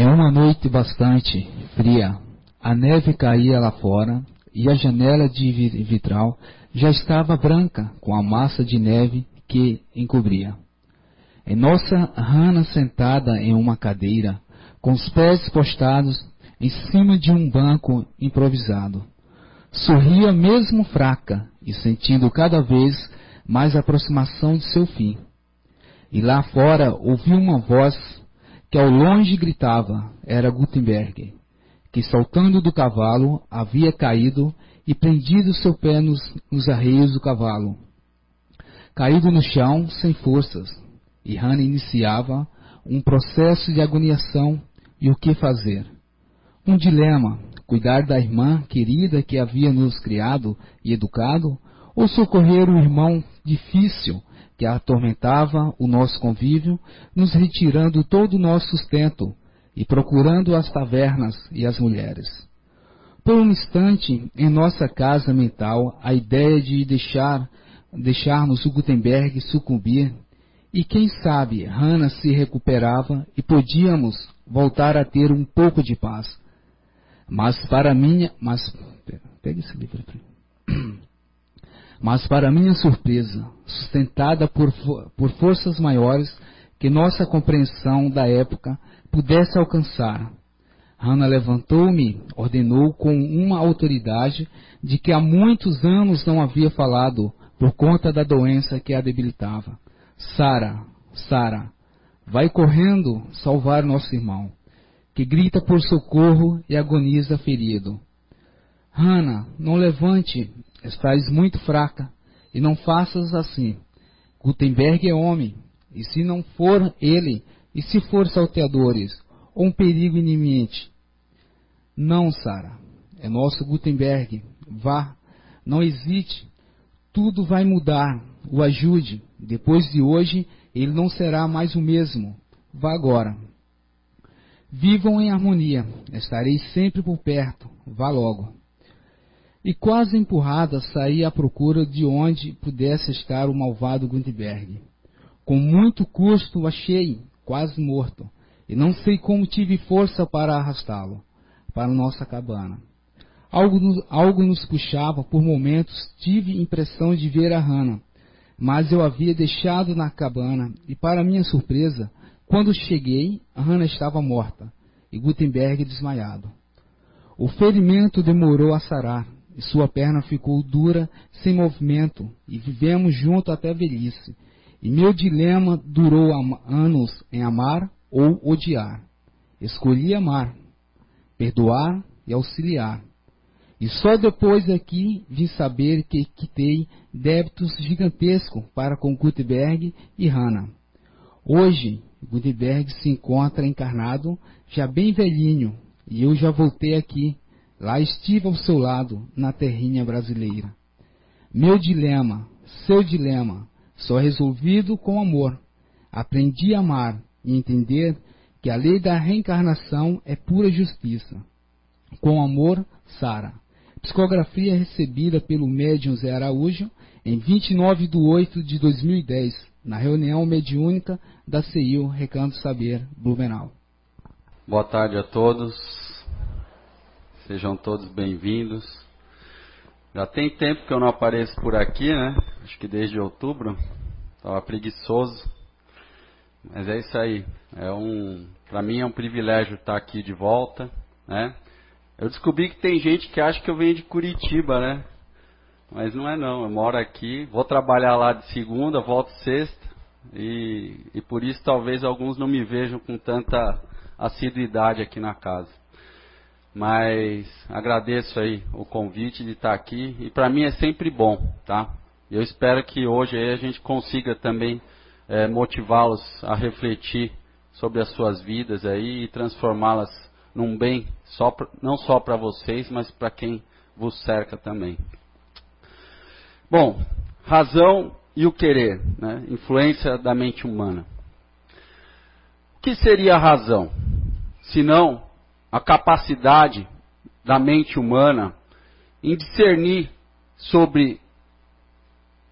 [0.00, 2.16] Em uma noite bastante fria,
[2.58, 4.22] a neve caía lá fora
[4.54, 6.38] e a janela de vitral
[6.74, 10.54] já estava branca com a massa de neve que encobria.
[11.46, 14.40] E nossa Hannah sentada em uma cadeira,
[14.80, 16.18] com os pés postados
[16.58, 19.04] em cima de um banco improvisado.
[19.70, 22.96] Sorria mesmo fraca e sentindo cada vez
[23.46, 25.18] mais aproximação de seu fim.
[26.10, 28.19] E lá fora ouvi uma voz
[28.70, 31.34] que ao longe gritava, era Gutenberg,
[31.92, 34.54] que saltando do cavalo havia caído
[34.86, 36.20] e prendido seu pé nos,
[36.50, 37.76] nos arreios do cavalo.
[38.94, 40.70] Caído no chão, sem forças,
[41.24, 42.46] e Hannah iniciava
[42.86, 44.60] um processo de agoniação
[45.00, 45.84] e o que fazer.
[46.66, 51.58] Um dilema, cuidar da irmã querida que havia nos criado e educado,
[51.94, 54.22] ou socorrer o irmão difícil
[54.60, 56.78] que atormentava o nosso convívio,
[57.16, 59.34] nos retirando todo o nosso sustento
[59.74, 62.28] e procurando as tavernas e as mulheres.
[63.24, 67.48] Por um instante, em nossa casa mental, a ideia de deixar,
[67.90, 70.12] deixarmos o Gutenberg sucumbir,
[70.74, 74.14] e quem sabe Hannah se recuperava e podíamos
[74.46, 76.38] voltar a ter um pouco de paz.
[77.26, 78.60] Mas para minha, mas
[79.40, 80.04] pega esse livro
[82.00, 84.72] Mas para minha surpresa, sustentada por,
[85.16, 86.34] por forças maiores
[86.78, 88.78] que nossa compreensão da época
[89.10, 90.32] pudesse alcançar,
[90.98, 94.48] Hannah levantou-me, ordenou com uma autoridade
[94.82, 99.78] de que há muitos anos não havia falado por conta da doença que a debilitava.
[100.36, 100.82] Sara,
[101.14, 101.70] Sara,
[102.26, 104.52] vai correndo salvar nosso irmão,
[105.14, 107.98] que grita por socorro e agoniza ferido.
[108.90, 110.50] Hannah, não levante,
[110.84, 112.10] estás muito fraca,
[112.52, 113.76] e não faças assim.
[114.42, 115.54] Gutenberg é homem,
[115.94, 119.12] e se não for ele, e se for salteadores,
[119.54, 120.90] ou um perigo iminente?
[121.96, 122.78] Não, Sara,
[123.18, 124.42] é nosso Gutenberg.
[124.66, 125.14] Vá,
[125.66, 126.48] não hesite,
[127.12, 128.24] tudo vai mudar.
[128.50, 129.22] O ajude.
[129.38, 132.34] Depois de hoje, ele não será mais o mesmo.
[132.72, 133.36] Vá agora.
[134.72, 135.86] Vivam em harmonia.
[136.12, 137.68] Estarei sempre por perto.
[137.86, 138.59] Vá logo.
[139.64, 144.80] E quase empurrada saí à procura de onde pudesse estar o malvado Gutenberg.
[145.44, 148.28] Com muito custo o achei, quase morto,
[148.68, 151.22] e não sei como tive força para arrastá-lo
[151.74, 152.78] para nossa cabana.
[153.50, 153.78] Algo,
[154.08, 158.00] algo nos puxava, por momentos tive impressão de ver a Hannah,
[158.58, 162.10] mas eu havia deixado na cabana e, para minha surpresa,
[162.46, 164.72] quando cheguei, a Hannah estava morta
[165.12, 166.50] e Gutenberg desmaiado.
[167.36, 169.26] O ferimento demorou a sarar
[169.60, 171.06] e sua perna ficou dura,
[171.42, 174.34] sem movimento, e vivemos junto até velhice.
[174.82, 176.32] E meu dilema durou
[176.66, 179.04] anos em amar ou odiar.
[179.60, 180.56] Escolhi amar,
[181.36, 183.04] perdoar e auxiliar.
[183.78, 190.70] E só depois aqui vim saber que quitei débitos gigantescos para com Gutenberg e Hannah.
[191.44, 194.38] Hoje, Gutenberg se encontra encarnado,
[194.68, 195.76] já bem velhinho,
[196.08, 197.36] e eu já voltei aqui.
[197.80, 200.70] Lá estive ao seu lado, na terrinha brasileira.
[201.52, 202.46] Meu dilema,
[202.86, 205.58] seu dilema, só resolvido com amor.
[206.12, 208.16] Aprendi a amar e entender
[208.60, 211.42] que a lei da reencarnação é pura justiça.
[212.20, 212.84] Com amor,
[213.18, 213.54] Sara.
[214.02, 216.90] Psicografia recebida pelo médium Zé Araújo
[217.24, 219.54] em 29 de 8 de 2010,
[219.84, 223.72] na reunião mediúnica da CIU Recanto Saber, Blumenau.
[224.66, 225.74] Boa tarde a todos,
[227.50, 228.84] sejam todos bem-vindos.
[230.14, 232.36] Já tem tempo que eu não apareço por aqui, né?
[232.62, 233.76] Acho que desde outubro.
[234.36, 235.50] Estava preguiçoso.
[236.62, 237.44] Mas é isso aí.
[237.74, 240.88] É um, para mim é um privilégio estar aqui de volta,
[241.26, 241.52] né?
[242.16, 245.04] Eu descobri que tem gente que acha que eu venho de Curitiba, né?
[245.90, 249.88] Mas não é não, eu moro aqui, vou trabalhar lá de segunda, volto sexta,
[250.32, 253.82] e, e por isso talvez alguns não me vejam com tanta
[254.16, 255.79] assiduidade aqui na casa.
[256.74, 261.92] Mas agradeço aí o convite de estar aqui, e para mim é sempre bom, tá?
[262.30, 264.80] Eu espero que hoje a gente consiga também
[265.28, 267.32] é, motivá-los a refletir
[267.72, 270.08] sobre as suas vidas aí e transformá-las
[270.54, 273.62] num bem, só pra, não só para vocês, mas para quem
[273.96, 274.96] vos cerca também.
[276.70, 277.00] Bom,
[277.44, 279.44] razão e o querer, né?
[279.48, 281.04] influência da mente humana.
[282.76, 283.90] O que seria a razão?
[284.62, 285.29] Senão
[285.70, 286.86] a capacidade
[287.44, 288.54] da mente humana
[289.22, 290.10] em discernir
[290.56, 291.20] sobre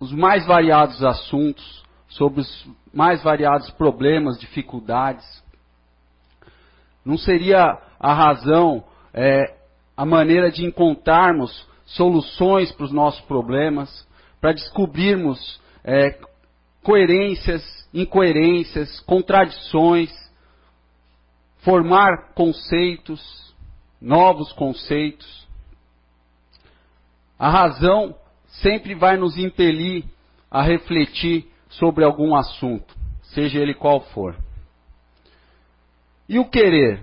[0.00, 5.25] os mais variados assuntos, sobre os mais variados problemas, dificuldades,
[7.05, 8.85] Não seria a razão,
[9.15, 9.55] é,
[9.97, 14.06] a maneira de encontrarmos soluções para os nossos problemas,
[14.41, 16.19] para descobrirmos é,
[16.82, 20.11] coerências, incoerências, contradições,
[21.69, 23.55] formar conceitos,
[24.00, 25.47] novos conceitos.
[27.38, 28.17] A razão
[28.47, 30.06] sempre vai nos impelir
[30.50, 34.35] a refletir sobre algum assunto, seja ele qual for.
[36.26, 37.03] E o querer?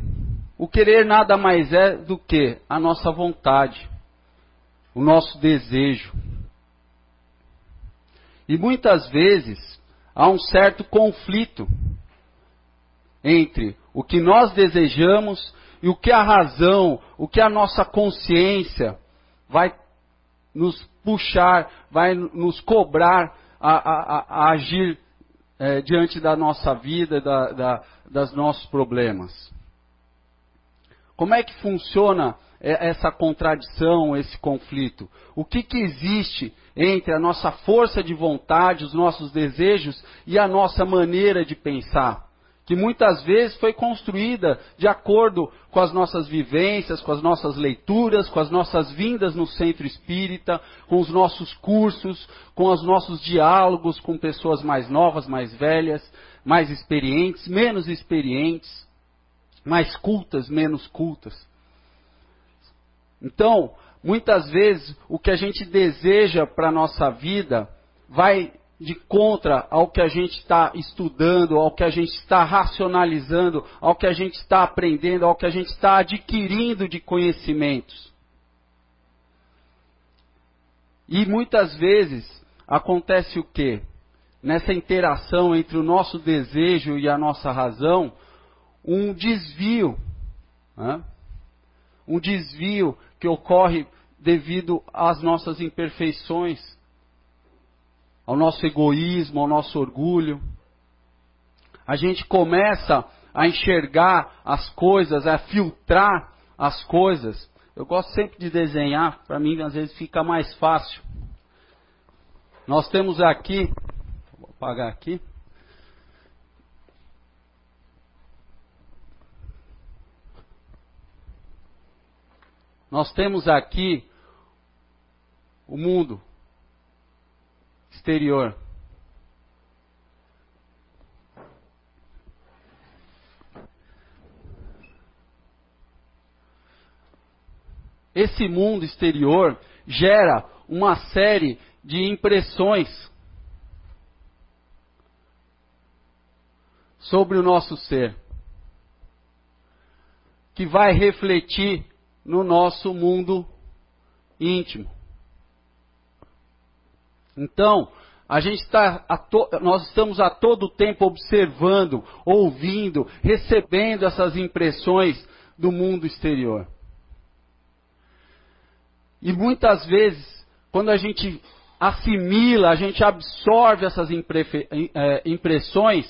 [0.58, 3.88] O querer nada mais é do que a nossa vontade,
[4.96, 6.12] o nosso desejo.
[8.50, 9.80] E muitas vezes
[10.16, 11.68] há um certo conflito
[13.24, 19.00] entre o que nós desejamos e o que a razão, o que a nossa consciência
[19.48, 19.74] vai
[20.54, 25.00] nos puxar, vai nos cobrar a, a, a agir
[25.58, 29.32] é, diante da nossa vida, da, da, das nossos problemas.
[31.16, 35.10] Como é que funciona é, essa contradição, esse conflito?
[35.34, 40.50] O que, que existe entre a nossa força de vontade, os nossos desejos e a
[40.50, 42.25] nossa maneira de pensar?
[42.66, 48.28] Que muitas vezes foi construída de acordo com as nossas vivências, com as nossas leituras,
[48.30, 54.00] com as nossas vindas no centro espírita, com os nossos cursos, com os nossos diálogos
[54.00, 56.02] com pessoas mais novas, mais velhas,
[56.44, 58.86] mais experientes, menos experientes
[59.66, 61.36] mais cultas, menos cultas.
[63.22, 63.74] Então,
[64.04, 67.68] muitas vezes, o que a gente deseja para a nossa vida
[68.08, 73.64] vai de contra ao que a gente está estudando, ao que a gente está racionalizando,
[73.80, 78.14] ao que a gente está aprendendo, ao que a gente está adquirindo de conhecimentos.
[81.08, 82.26] E muitas vezes
[82.68, 83.82] acontece o quê?
[84.42, 88.12] Nessa interação entre o nosso desejo e a nossa razão,
[88.84, 89.98] um desvio,
[90.76, 91.04] né?
[92.08, 93.88] um desvio que ocorre
[94.20, 96.60] devido às nossas imperfeições,
[98.26, 100.42] ao nosso egoísmo, ao nosso orgulho.
[101.86, 107.50] A gente começa a enxergar as coisas, a filtrar as coisas.
[107.76, 111.04] Eu gosto sempre de desenhar, para mim às vezes fica mais fácil.
[112.66, 113.72] Nós temos aqui,
[114.40, 115.22] vou apagar aqui.
[122.90, 124.10] Nós temos aqui
[125.68, 126.22] o mundo
[128.06, 128.56] exterior.
[138.14, 142.88] Esse mundo exterior gera uma série de impressões
[147.00, 148.16] sobre o nosso ser,
[150.54, 151.86] que vai refletir
[152.24, 153.46] no nosso mundo
[154.40, 154.95] íntimo.
[157.38, 157.90] Então,
[158.28, 159.06] a gente está
[159.62, 165.28] nós estamos a todo tempo observando, ouvindo, recebendo essas impressões
[165.58, 166.68] do mundo exterior.
[169.22, 171.42] E muitas vezes, quando a gente
[171.80, 176.06] assimila, a gente absorve essas é, impressões,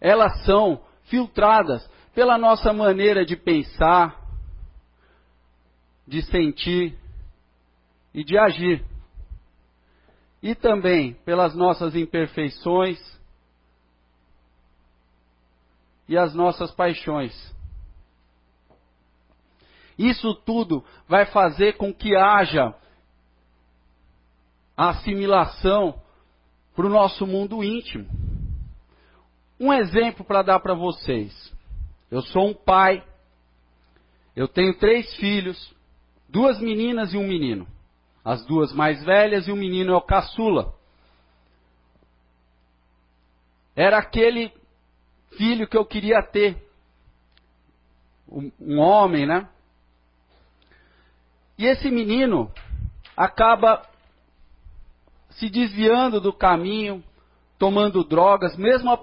[0.00, 4.16] elas são filtradas pela nossa maneira de pensar,
[6.06, 6.96] de sentir
[8.14, 8.84] e de agir.
[10.42, 12.98] E também pelas nossas imperfeições
[16.08, 17.34] e as nossas paixões.
[19.98, 22.74] Isso tudo vai fazer com que haja
[24.76, 26.00] assimilação
[26.74, 28.08] para o nosso mundo íntimo.
[29.58, 31.52] Um exemplo para dar para vocês.
[32.10, 33.04] Eu sou um pai,
[34.36, 35.76] eu tenho três filhos,
[36.28, 37.66] Duas meninas e um menino.
[38.24, 40.74] As duas mais velhas e o menino é o caçula.
[43.74, 44.52] Era aquele
[45.36, 46.66] filho que eu queria ter.
[48.30, 49.48] Um homem, né?
[51.56, 52.52] E esse menino
[53.16, 53.86] acaba
[55.30, 57.02] se desviando do caminho,
[57.58, 59.00] tomando drogas, mesmo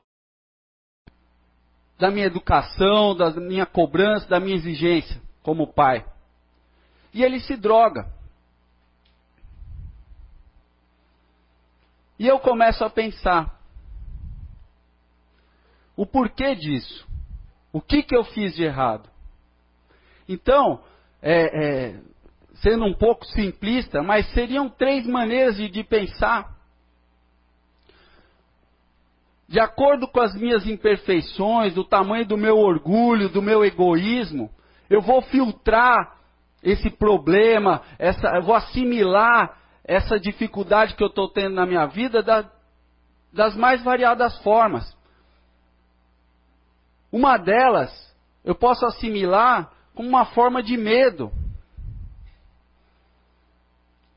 [1.98, 6.06] da minha educação, da minha cobrança, da minha exigência como pai
[7.16, 8.12] e ele se droga.
[12.18, 13.60] E eu começo a pensar:
[15.96, 17.08] o porquê disso?
[17.72, 19.10] O que, que eu fiz de errado?
[20.28, 20.82] Então,
[21.22, 22.00] é, é,
[22.56, 26.56] sendo um pouco simplista, mas seriam três maneiras de, de pensar.
[29.48, 34.50] de acordo com as minhas imperfeições, do tamanho do meu orgulho, do meu egoísmo,
[34.90, 36.16] eu vou filtrar
[36.64, 42.24] esse problema, essa, eu vou assimilar essa dificuldade que eu estou tendo na minha vida
[42.24, 42.50] da,
[43.32, 44.96] das mais variadas formas.
[47.12, 47.92] Uma delas,
[48.44, 51.32] eu posso assimilar como uma forma de medo.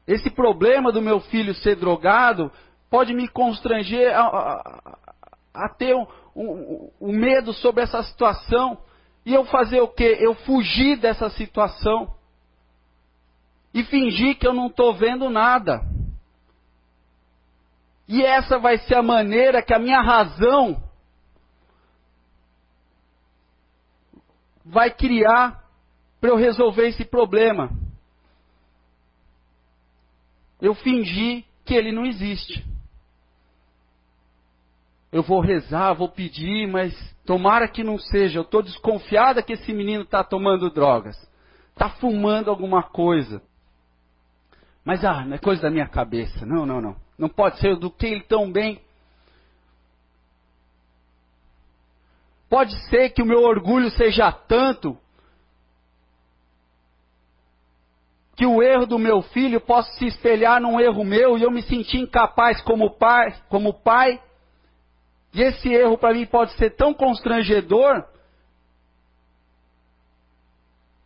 [0.07, 2.51] Esse problema do meu filho ser drogado
[2.91, 4.99] pode me constranger a, a,
[5.55, 8.79] a ter um, um, um medo sobre essa situação.
[9.25, 10.17] E eu fazer o quê?
[10.19, 12.15] Eu fugir dessa situação.
[13.73, 15.83] E fingir que eu não estou vendo nada.
[18.09, 20.83] E essa vai ser a maneira que a minha razão
[24.65, 25.63] vai criar
[26.21, 27.71] para eu resolver esse problema.
[30.61, 32.67] Eu fingi que ele não existe.
[35.13, 36.95] Eu vou rezar, vou pedir, mas
[37.25, 38.39] tomara que não seja.
[38.39, 41.17] Eu estou desconfiada que esse menino está tomando drogas.
[41.73, 43.43] Está fumando alguma coisa.
[44.89, 46.47] Mas, ah, não é coisa da minha cabeça.
[46.47, 46.97] Não, não, não.
[47.19, 47.77] Não pode ser.
[47.77, 48.81] do que ele tão bem.
[52.49, 54.97] Pode ser que o meu orgulho seja tanto
[58.35, 61.61] que o erro do meu filho possa se espelhar num erro meu e eu me
[61.61, 64.19] sentir incapaz como pai, como pai.
[65.35, 68.07] E esse erro para mim pode ser tão constrangedor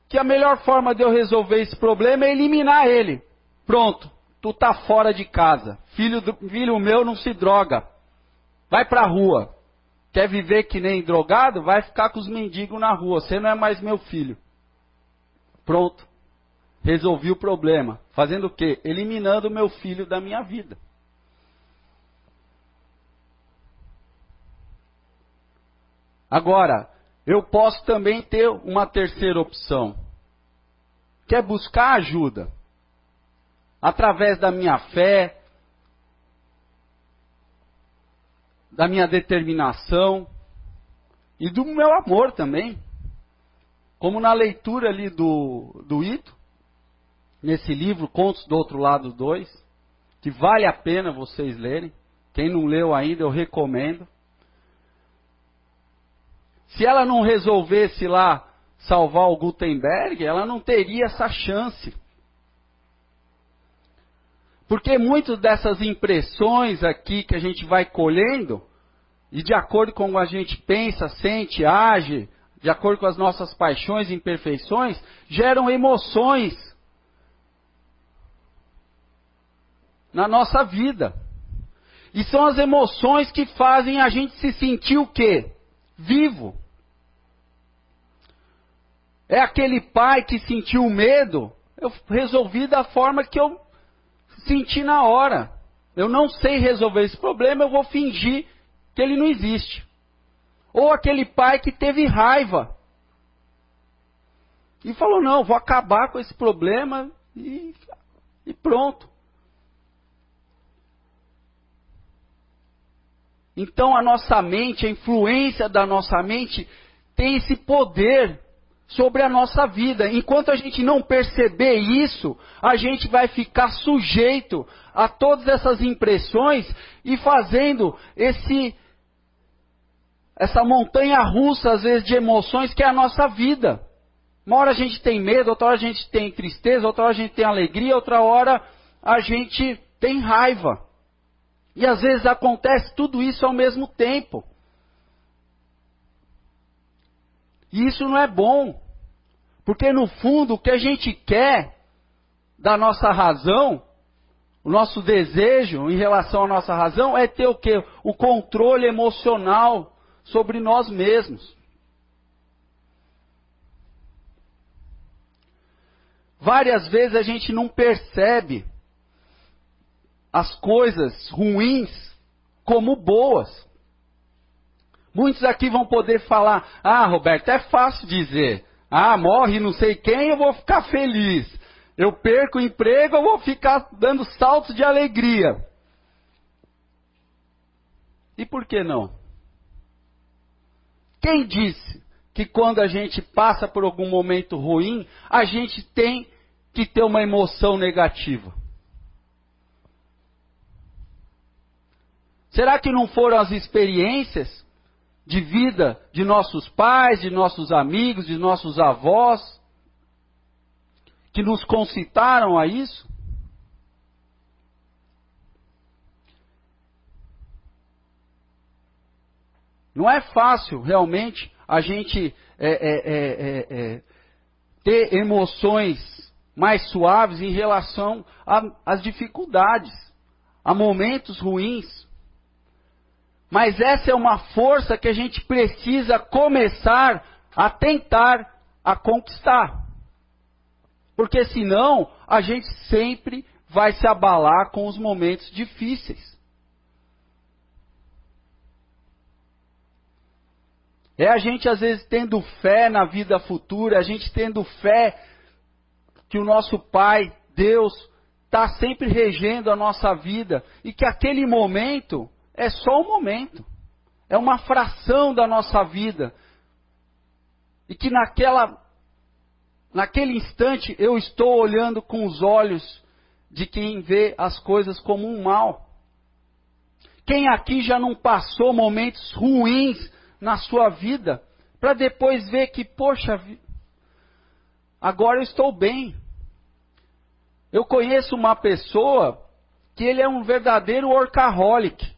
[0.08, 3.20] que a melhor forma de eu resolver esse problema é eliminar ele.
[3.66, 5.78] Pronto, tu tá fora de casa.
[5.94, 7.86] Filho, do, filho meu não se droga.
[8.70, 9.54] Vai pra rua.
[10.12, 11.62] Quer viver que nem drogado?
[11.62, 13.20] Vai ficar com os mendigos na rua.
[13.20, 14.36] Você não é mais meu filho.
[15.64, 16.06] Pronto
[16.82, 18.00] resolvi o problema.
[18.12, 18.80] Fazendo o quê?
[18.84, 20.76] Eliminando o meu filho da minha vida.
[26.30, 26.88] Agora,
[27.26, 29.94] eu posso também ter uma terceira opção,
[31.28, 32.50] que é buscar ajuda.
[33.82, 35.42] Através da minha fé,
[38.70, 40.26] da minha determinação
[41.40, 42.78] e do meu amor também.
[43.98, 46.34] Como na leitura ali do, do Ito,
[47.42, 49.48] nesse livro, Contos do Outro Lado 2,
[50.20, 51.92] que vale a pena vocês lerem.
[52.32, 54.06] Quem não leu ainda, eu recomendo.
[56.68, 58.48] Se ela não resolvesse lá
[58.78, 61.94] salvar o Gutenberg, ela não teria essa chance.
[64.72, 68.62] Porque muitas dessas impressões aqui que a gente vai colhendo,
[69.30, 72.26] e de acordo com como a gente pensa, sente, age,
[72.58, 74.98] de acordo com as nossas paixões e imperfeições,
[75.28, 76.54] geram emoções
[80.10, 81.12] na nossa vida.
[82.14, 85.52] E são as emoções que fazem a gente se sentir o quê?
[85.98, 86.56] Vivo.
[89.28, 93.60] É aquele pai que sentiu medo, eu resolvi da forma que eu
[94.46, 95.50] senti na hora.
[95.94, 98.46] Eu não sei resolver esse problema, eu vou fingir
[98.94, 99.86] que ele não existe.
[100.72, 102.74] Ou aquele pai que teve raiva
[104.84, 107.74] e falou: não, vou acabar com esse problema e,
[108.46, 109.08] e pronto.
[113.56, 116.66] Então a nossa mente, a influência da nossa mente,
[117.14, 118.41] tem esse poder
[118.94, 120.10] sobre a nossa vida.
[120.10, 126.68] Enquanto a gente não perceber isso, a gente vai ficar sujeito a todas essas impressões
[127.04, 128.74] e fazendo esse
[130.34, 133.80] essa montanha russa às vezes de emoções que é a nossa vida.
[134.44, 137.16] Uma hora a gente tem medo, outra hora a gente tem tristeza, outra hora a
[137.16, 138.60] gente tem alegria, outra hora
[139.02, 140.84] a gente tem raiva.
[141.76, 144.44] E às vezes acontece tudo isso ao mesmo tempo.
[147.72, 148.81] E isso não é bom.
[149.64, 151.76] Porque no fundo o que a gente quer
[152.58, 153.82] da nossa razão,
[154.64, 157.82] o nosso desejo em relação à nossa razão é ter o que?
[158.04, 159.92] O controle emocional
[160.24, 161.56] sobre nós mesmos.
[166.40, 168.64] Várias vezes a gente não percebe
[170.32, 171.90] as coisas ruins
[172.64, 173.48] como boas.
[175.14, 178.64] Muitos aqui vão poder falar: Ah, Roberto, é fácil dizer.
[178.94, 181.50] Ah, morre não sei quem, eu vou ficar feliz.
[181.96, 185.66] Eu perco o emprego, eu vou ficar dando saltos de alegria.
[188.36, 189.10] E por que não?
[191.22, 192.02] Quem disse
[192.34, 196.28] que quando a gente passa por algum momento ruim, a gente tem
[196.74, 198.52] que ter uma emoção negativa?
[202.50, 204.62] Será que não foram as experiências
[205.26, 209.40] de vida de nossos pais, de nossos amigos, de nossos avós,
[211.32, 213.10] que nos concitaram a isso?
[219.94, 224.02] Não é fácil realmente a gente é, é, é, é
[224.82, 225.98] ter emoções
[226.56, 228.24] mais suaves em relação
[228.84, 229.92] às dificuldades,
[230.64, 232.06] a momentos ruins.
[233.52, 237.22] Mas essa é uma força que a gente precisa começar
[237.54, 238.50] a tentar
[238.82, 239.88] a conquistar.
[241.14, 246.18] Porque senão a gente sempre vai se abalar com os momentos difíceis.
[251.18, 255.22] É a gente às vezes tendo fé na vida futura, a gente tendo fé
[256.30, 257.92] que o nosso Pai, Deus,
[258.46, 263.64] está sempre regendo a nossa vida e que aquele momento é só um momento.
[264.28, 266.34] É uma fração da nossa vida.
[267.88, 268.80] E que naquela
[269.92, 273.02] naquele instante eu estou olhando com os olhos
[273.50, 275.86] de quem vê as coisas como um mal.
[277.26, 281.42] Quem aqui já não passou momentos ruins na sua vida
[281.78, 283.40] para depois ver que, poxa,
[285.00, 286.14] agora eu estou bem.
[287.72, 289.44] Eu conheço uma pessoa
[289.94, 292.11] que ele é um verdadeiro workaholic.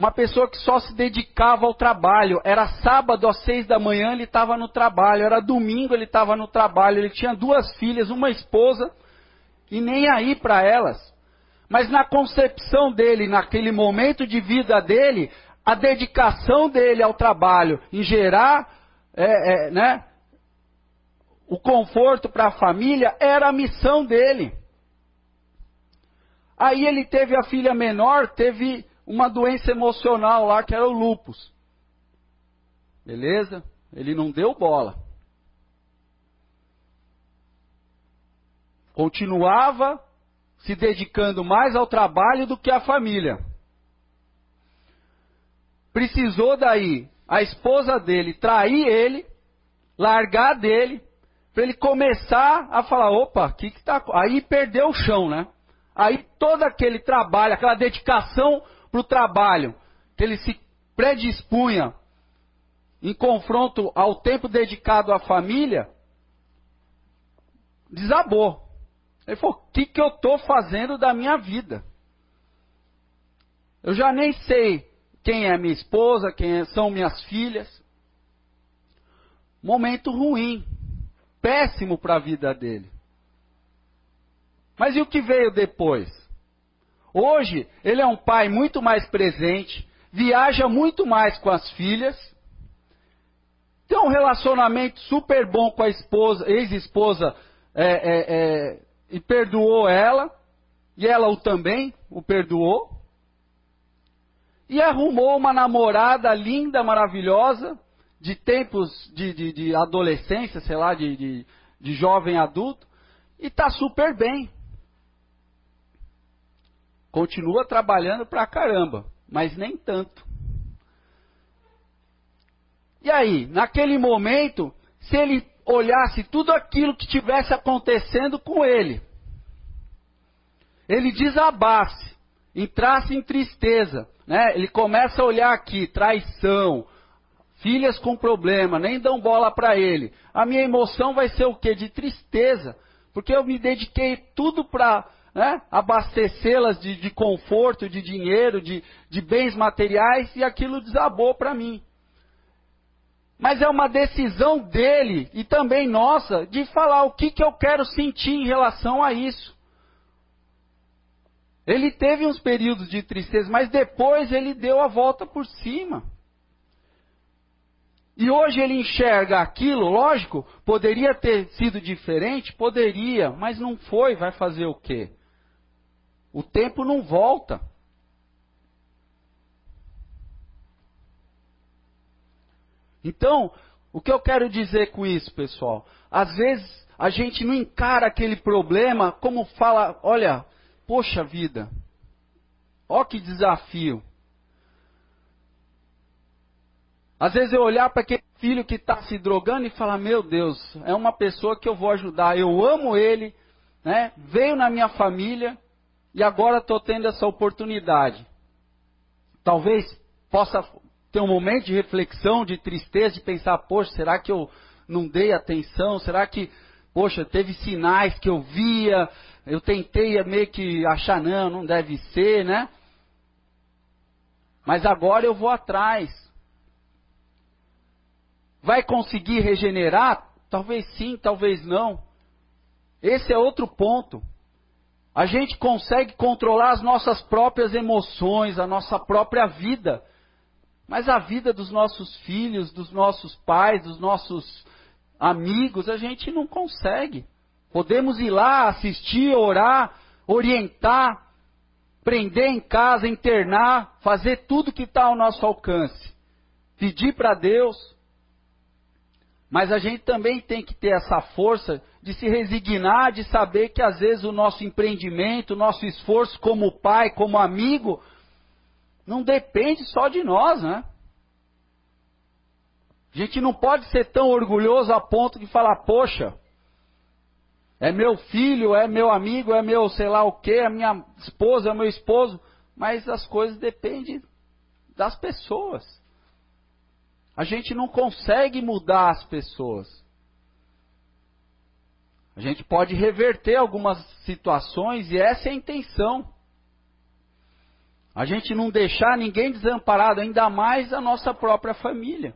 [0.00, 2.40] Uma pessoa que só se dedicava ao trabalho.
[2.42, 5.24] Era sábado às seis da manhã ele estava no trabalho.
[5.24, 6.96] Era domingo ele estava no trabalho.
[6.96, 8.90] Ele tinha duas filhas, uma esposa
[9.70, 10.96] e nem aí para elas.
[11.68, 15.30] Mas na concepção dele, naquele momento de vida dele,
[15.62, 18.70] a dedicação dele ao trabalho, em gerar
[19.14, 20.02] é, é, né,
[21.46, 24.50] o conforto para a família, era a missão dele.
[26.58, 31.52] Aí ele teve a filha menor, teve uma doença emocional lá que era o lupus.
[33.04, 33.64] Beleza?
[33.92, 34.94] Ele não deu bola.
[38.94, 40.00] Continuava
[40.58, 43.44] se dedicando mais ao trabalho do que à família.
[45.92, 49.26] Precisou daí a esposa dele trair ele,
[49.98, 51.02] largar dele,
[51.52, 55.48] para ele começar a falar, opa, que que tá, aí perdeu o chão, né?
[55.96, 59.74] Aí todo aquele trabalho, aquela dedicação para o trabalho,
[60.16, 60.58] que ele se
[60.96, 61.94] predispunha
[63.02, 65.88] em confronto ao tempo dedicado à família,
[67.90, 68.68] desabou.
[69.26, 71.84] Ele falou: o que, que eu estou fazendo da minha vida?
[73.82, 74.90] Eu já nem sei
[75.22, 77.82] quem é minha esposa, quem é, são minhas filhas.
[79.62, 80.64] Momento ruim,
[81.40, 82.90] péssimo para a vida dele.
[84.78, 86.08] Mas e o que veio depois?
[87.12, 92.16] Hoje, ele é um pai muito mais presente, viaja muito mais com as filhas,
[93.90, 97.34] tem um relacionamento super bom com a esposa, ex-esposa,
[97.74, 100.30] é, é, é, e perdoou ela,
[100.96, 102.88] e ela o também o perdoou.
[104.68, 107.76] E arrumou uma namorada linda, maravilhosa,
[108.20, 111.46] de tempos de, de, de adolescência, sei lá, de, de,
[111.80, 112.86] de jovem adulto,
[113.40, 114.48] e está super bem.
[117.10, 120.24] Continua trabalhando pra caramba, mas nem tanto.
[123.02, 129.00] E aí, naquele momento, se ele olhasse tudo aquilo que tivesse acontecendo com ele,
[130.88, 132.16] ele desabasse,
[132.54, 134.54] entrasse em tristeza, né?
[134.54, 136.86] Ele começa a olhar aqui, traição,
[137.56, 140.12] filhas com problema, nem dão bola para ele.
[140.34, 141.74] A minha emoção vai ser o quê?
[141.74, 142.76] De tristeza,
[143.14, 149.20] porque eu me dediquei tudo para né, abastecê-las de, de, conforto, de dinheiro, de, de
[149.20, 151.82] bens materiais, e aquilo desabou para mim.
[153.38, 157.84] Mas é uma decisão dele e também nossa de falar o que, que eu quero
[157.86, 159.58] sentir em relação a isso.
[161.66, 166.02] Ele teve uns períodos de tristeza, mas depois ele deu a volta por cima.
[168.16, 174.32] E hoje ele enxerga aquilo, lógico, poderia ter sido diferente, poderia, mas não foi, vai
[174.32, 175.10] fazer o quê?
[176.32, 177.60] O tempo não volta.
[183.02, 183.52] Então,
[183.92, 185.86] o que eu quero dizer com isso, pessoal?
[186.10, 190.44] Às vezes a gente não encara aquele problema como fala, olha,
[190.86, 191.68] poxa vida,
[192.88, 194.02] ó que desafio.
[197.18, 200.58] Às vezes eu olhar para aquele filho que está se drogando e falar, meu Deus,
[200.84, 203.34] é uma pessoa que eu vou ajudar, eu amo ele,
[203.84, 204.12] né?
[204.16, 205.58] veio na minha família,
[206.14, 208.26] e agora estou tendo essa oportunidade.
[209.42, 209.84] talvez
[210.30, 210.62] possa
[211.10, 214.48] ter um momento de reflexão, de tristeza, de pensar, poxa, será que eu
[214.86, 215.98] não dei atenção?
[215.98, 216.50] Será que,
[216.92, 219.08] poxa, teve sinais que eu via,
[219.46, 222.68] eu tentei meio que achar, não, não deve ser, né?
[224.64, 226.10] Mas agora eu vou atrás.
[228.62, 230.28] Vai conseguir regenerar?
[230.48, 232.02] Talvez sim, talvez não.
[233.02, 234.22] Esse é outro ponto.
[235.14, 240.02] A gente consegue controlar as nossas próprias emoções, a nossa própria vida.
[240.86, 244.64] Mas a vida dos nossos filhos, dos nossos pais, dos nossos
[245.18, 247.24] amigos, a gente não consegue.
[247.72, 249.94] Podemos ir lá, assistir, orar,
[250.26, 251.28] orientar,
[252.02, 256.12] prender em casa, internar, fazer tudo que está ao nosso alcance.
[256.78, 257.76] Pedir para Deus.
[259.50, 263.82] Mas a gente também tem que ter essa força de se resignar, de saber que
[263.82, 268.00] às vezes o nosso empreendimento, o nosso esforço como pai, como amigo,
[269.04, 270.84] não depende só de nós, né?
[273.12, 276.32] A gente não pode ser tão orgulhoso a ponto de falar, poxa,
[277.80, 281.70] é meu filho, é meu amigo, é meu sei lá o que, é minha esposa,
[281.70, 282.40] é meu esposo,
[282.76, 284.22] mas as coisas dependem
[284.96, 285.84] das pessoas.
[287.40, 289.88] A gente não consegue mudar as pessoas.
[292.36, 296.30] A gente pode reverter algumas situações e essa é a intenção.
[298.14, 302.34] A gente não deixar ninguém desamparado, ainda mais a nossa própria família.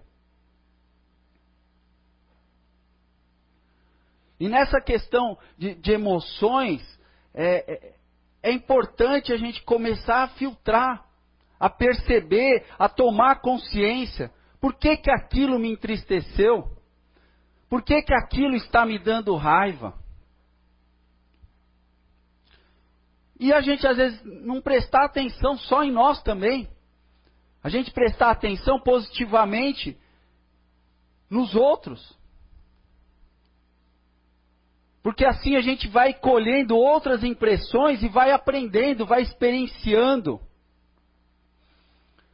[4.40, 6.80] E nessa questão de, de emoções,
[7.34, 7.94] é, é,
[8.42, 11.04] é importante a gente começar a filtrar,
[11.60, 14.32] a perceber, a tomar consciência.
[14.64, 16.74] Por que, que aquilo me entristeceu?
[17.68, 19.92] Por que, que aquilo está me dando raiva?
[23.38, 26.66] E a gente às vezes não prestar atenção só em nós também.
[27.62, 29.98] A gente prestar atenção positivamente
[31.28, 32.18] nos outros.
[35.02, 40.40] Porque assim a gente vai colhendo outras impressões e vai aprendendo, vai experienciando.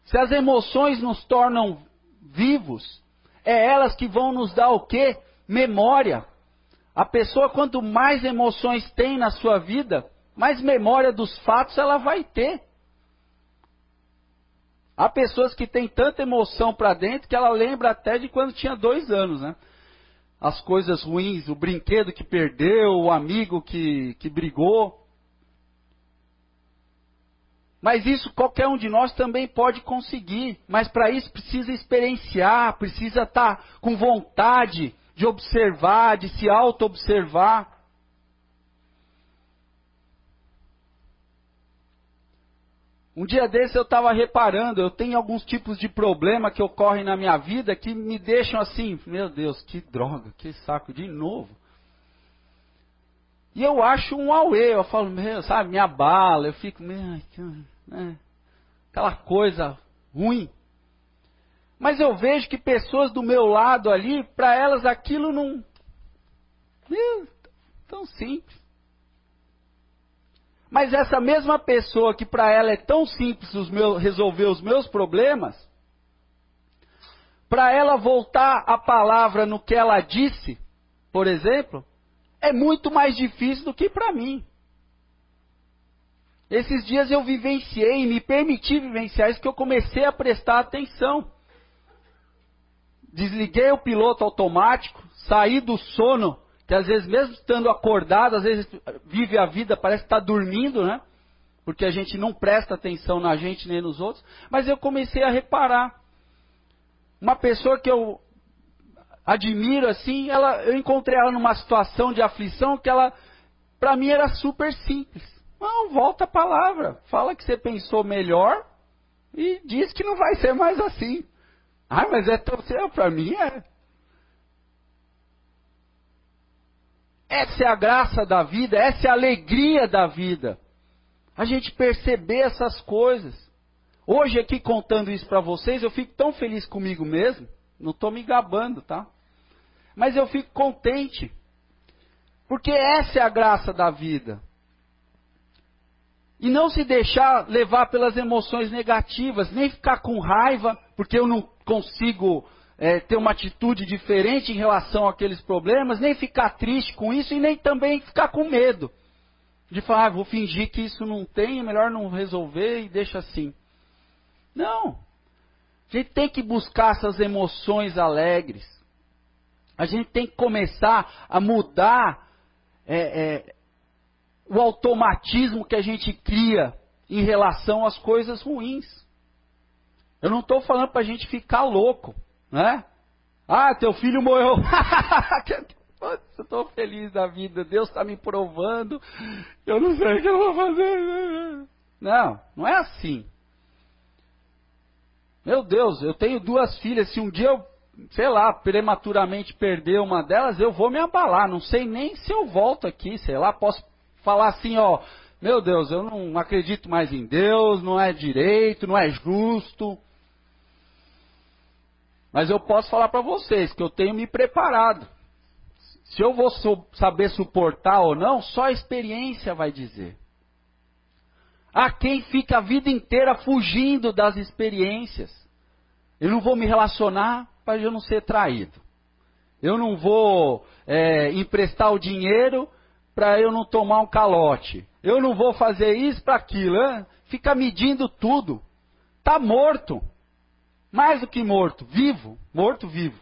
[0.04, 1.89] Se as emoções nos tornam
[2.20, 3.02] vivos,
[3.44, 5.16] é elas que vão nos dar o quê?
[5.48, 6.24] Memória.
[6.94, 10.04] A pessoa, quanto mais emoções tem na sua vida,
[10.36, 12.60] mais memória dos fatos ela vai ter.
[14.96, 18.76] Há pessoas que têm tanta emoção para dentro que ela lembra até de quando tinha
[18.76, 19.56] dois anos, né?
[20.40, 24.99] as coisas ruins, o brinquedo que perdeu, o amigo que, que brigou.
[27.80, 30.58] Mas isso qualquer um de nós também pode conseguir.
[30.68, 37.80] Mas para isso precisa experienciar, precisa estar tá com vontade de observar, de se auto-observar.
[43.16, 47.16] Um dia desse eu estava reparando, eu tenho alguns tipos de problema que ocorrem na
[47.16, 51.59] minha vida que me deixam assim, meu Deus, que droga, que saco, de novo.
[53.54, 57.20] E eu acho um auê, eu falo, meu, sabe, me abala, eu fico, meu,
[57.86, 58.16] né,
[58.90, 59.76] aquela coisa
[60.14, 60.48] ruim.
[61.78, 65.64] Mas eu vejo que pessoas do meu lado ali, para elas aquilo não.
[66.88, 67.26] Meu,
[67.88, 68.60] tão simples.
[70.70, 74.86] Mas essa mesma pessoa que para ela é tão simples os meus, resolver os meus
[74.86, 75.68] problemas,
[77.48, 80.56] para ela voltar a palavra no que ela disse,
[81.10, 81.84] por exemplo,
[82.40, 84.44] é muito mais difícil do que para mim.
[86.50, 91.30] Esses dias eu vivenciei, me permiti vivenciar isso, que eu comecei a prestar atenção.
[93.12, 96.38] Desliguei o piloto automático, saí do sono
[96.70, 98.64] que às vezes mesmo estando acordado, às vezes
[99.04, 101.00] vive a vida, parece que está dormindo, né?
[101.64, 104.24] Porque a gente não presta atenção na gente nem nos outros.
[104.48, 106.00] Mas eu comecei a reparar.
[107.20, 108.20] Uma pessoa que eu
[109.30, 113.12] admiro assim, ela, eu encontrei ela numa situação de aflição que ela,
[113.78, 115.22] para mim era super simples.
[115.60, 118.66] Não, volta a palavra, fala que você pensou melhor
[119.32, 121.24] e diz que não vai ser mais assim.
[121.88, 122.58] Ah, mas é tão
[122.90, 123.62] para mim é.
[127.28, 130.58] Essa é a graça da vida, essa é a alegria da vida.
[131.36, 133.48] A gente perceber essas coisas.
[134.04, 137.46] Hoje aqui contando isso para vocês, eu fico tão feliz comigo mesmo.
[137.78, 139.06] Não estou me gabando, tá?
[139.94, 141.30] Mas eu fico contente.
[142.48, 144.40] Porque essa é a graça da vida.
[146.40, 151.42] E não se deixar levar pelas emoções negativas, nem ficar com raiva, porque eu não
[151.66, 152.48] consigo
[152.78, 157.38] é, ter uma atitude diferente em relação àqueles problemas, nem ficar triste com isso e
[157.38, 158.90] nem também ficar com medo.
[159.70, 163.18] De falar, ah, vou fingir que isso não tem, é melhor não resolver e deixa
[163.18, 163.54] assim.
[164.54, 164.98] Não.
[165.88, 168.66] A gente tem que buscar essas emoções alegres.
[169.80, 172.28] A gente tem que começar a mudar
[172.86, 173.54] é, é,
[174.46, 176.74] o automatismo que a gente cria
[177.08, 178.84] em relação às coisas ruins.
[180.20, 182.14] Eu não estou falando para a gente ficar louco,
[182.52, 182.84] né?
[183.48, 184.56] Ah, teu filho morreu.
[185.98, 189.00] eu estou feliz da vida, Deus está me provando.
[189.64, 191.66] Eu não sei o que eu vou fazer.
[191.98, 193.24] Não, não é assim.
[195.42, 197.10] Meu Deus, eu tenho duas filhas.
[197.14, 197.69] Se um dia eu,
[198.10, 201.48] sei lá, prematuramente perder uma delas, eu vou me abalar.
[201.48, 203.52] Não sei nem se eu volto aqui, sei lá.
[203.52, 203.84] Posso
[204.22, 205.00] falar assim, ó.
[205.40, 209.96] Meu Deus, eu não acredito mais em Deus, não é direito, não é justo.
[212.32, 215.06] Mas eu posso falar para vocês que eu tenho me preparado.
[216.04, 216.50] Se eu vou
[216.92, 220.16] saber suportar ou não, só a experiência vai dizer.
[221.72, 225.30] Há quem fica a vida inteira fugindo das experiências.
[226.20, 228.80] Eu não vou me relacionar para eu não ser traído.
[229.62, 232.68] Eu não vou é, emprestar o dinheiro
[233.14, 234.84] para eu não tomar um calote.
[235.02, 236.76] Eu não vou fazer isso para aquilo.
[236.76, 237.06] Hein?
[237.26, 238.60] Fica medindo tudo.
[239.18, 240.02] Está morto.
[240.90, 242.36] Mais do que morto, vivo.
[242.52, 243.18] Morto, vivo.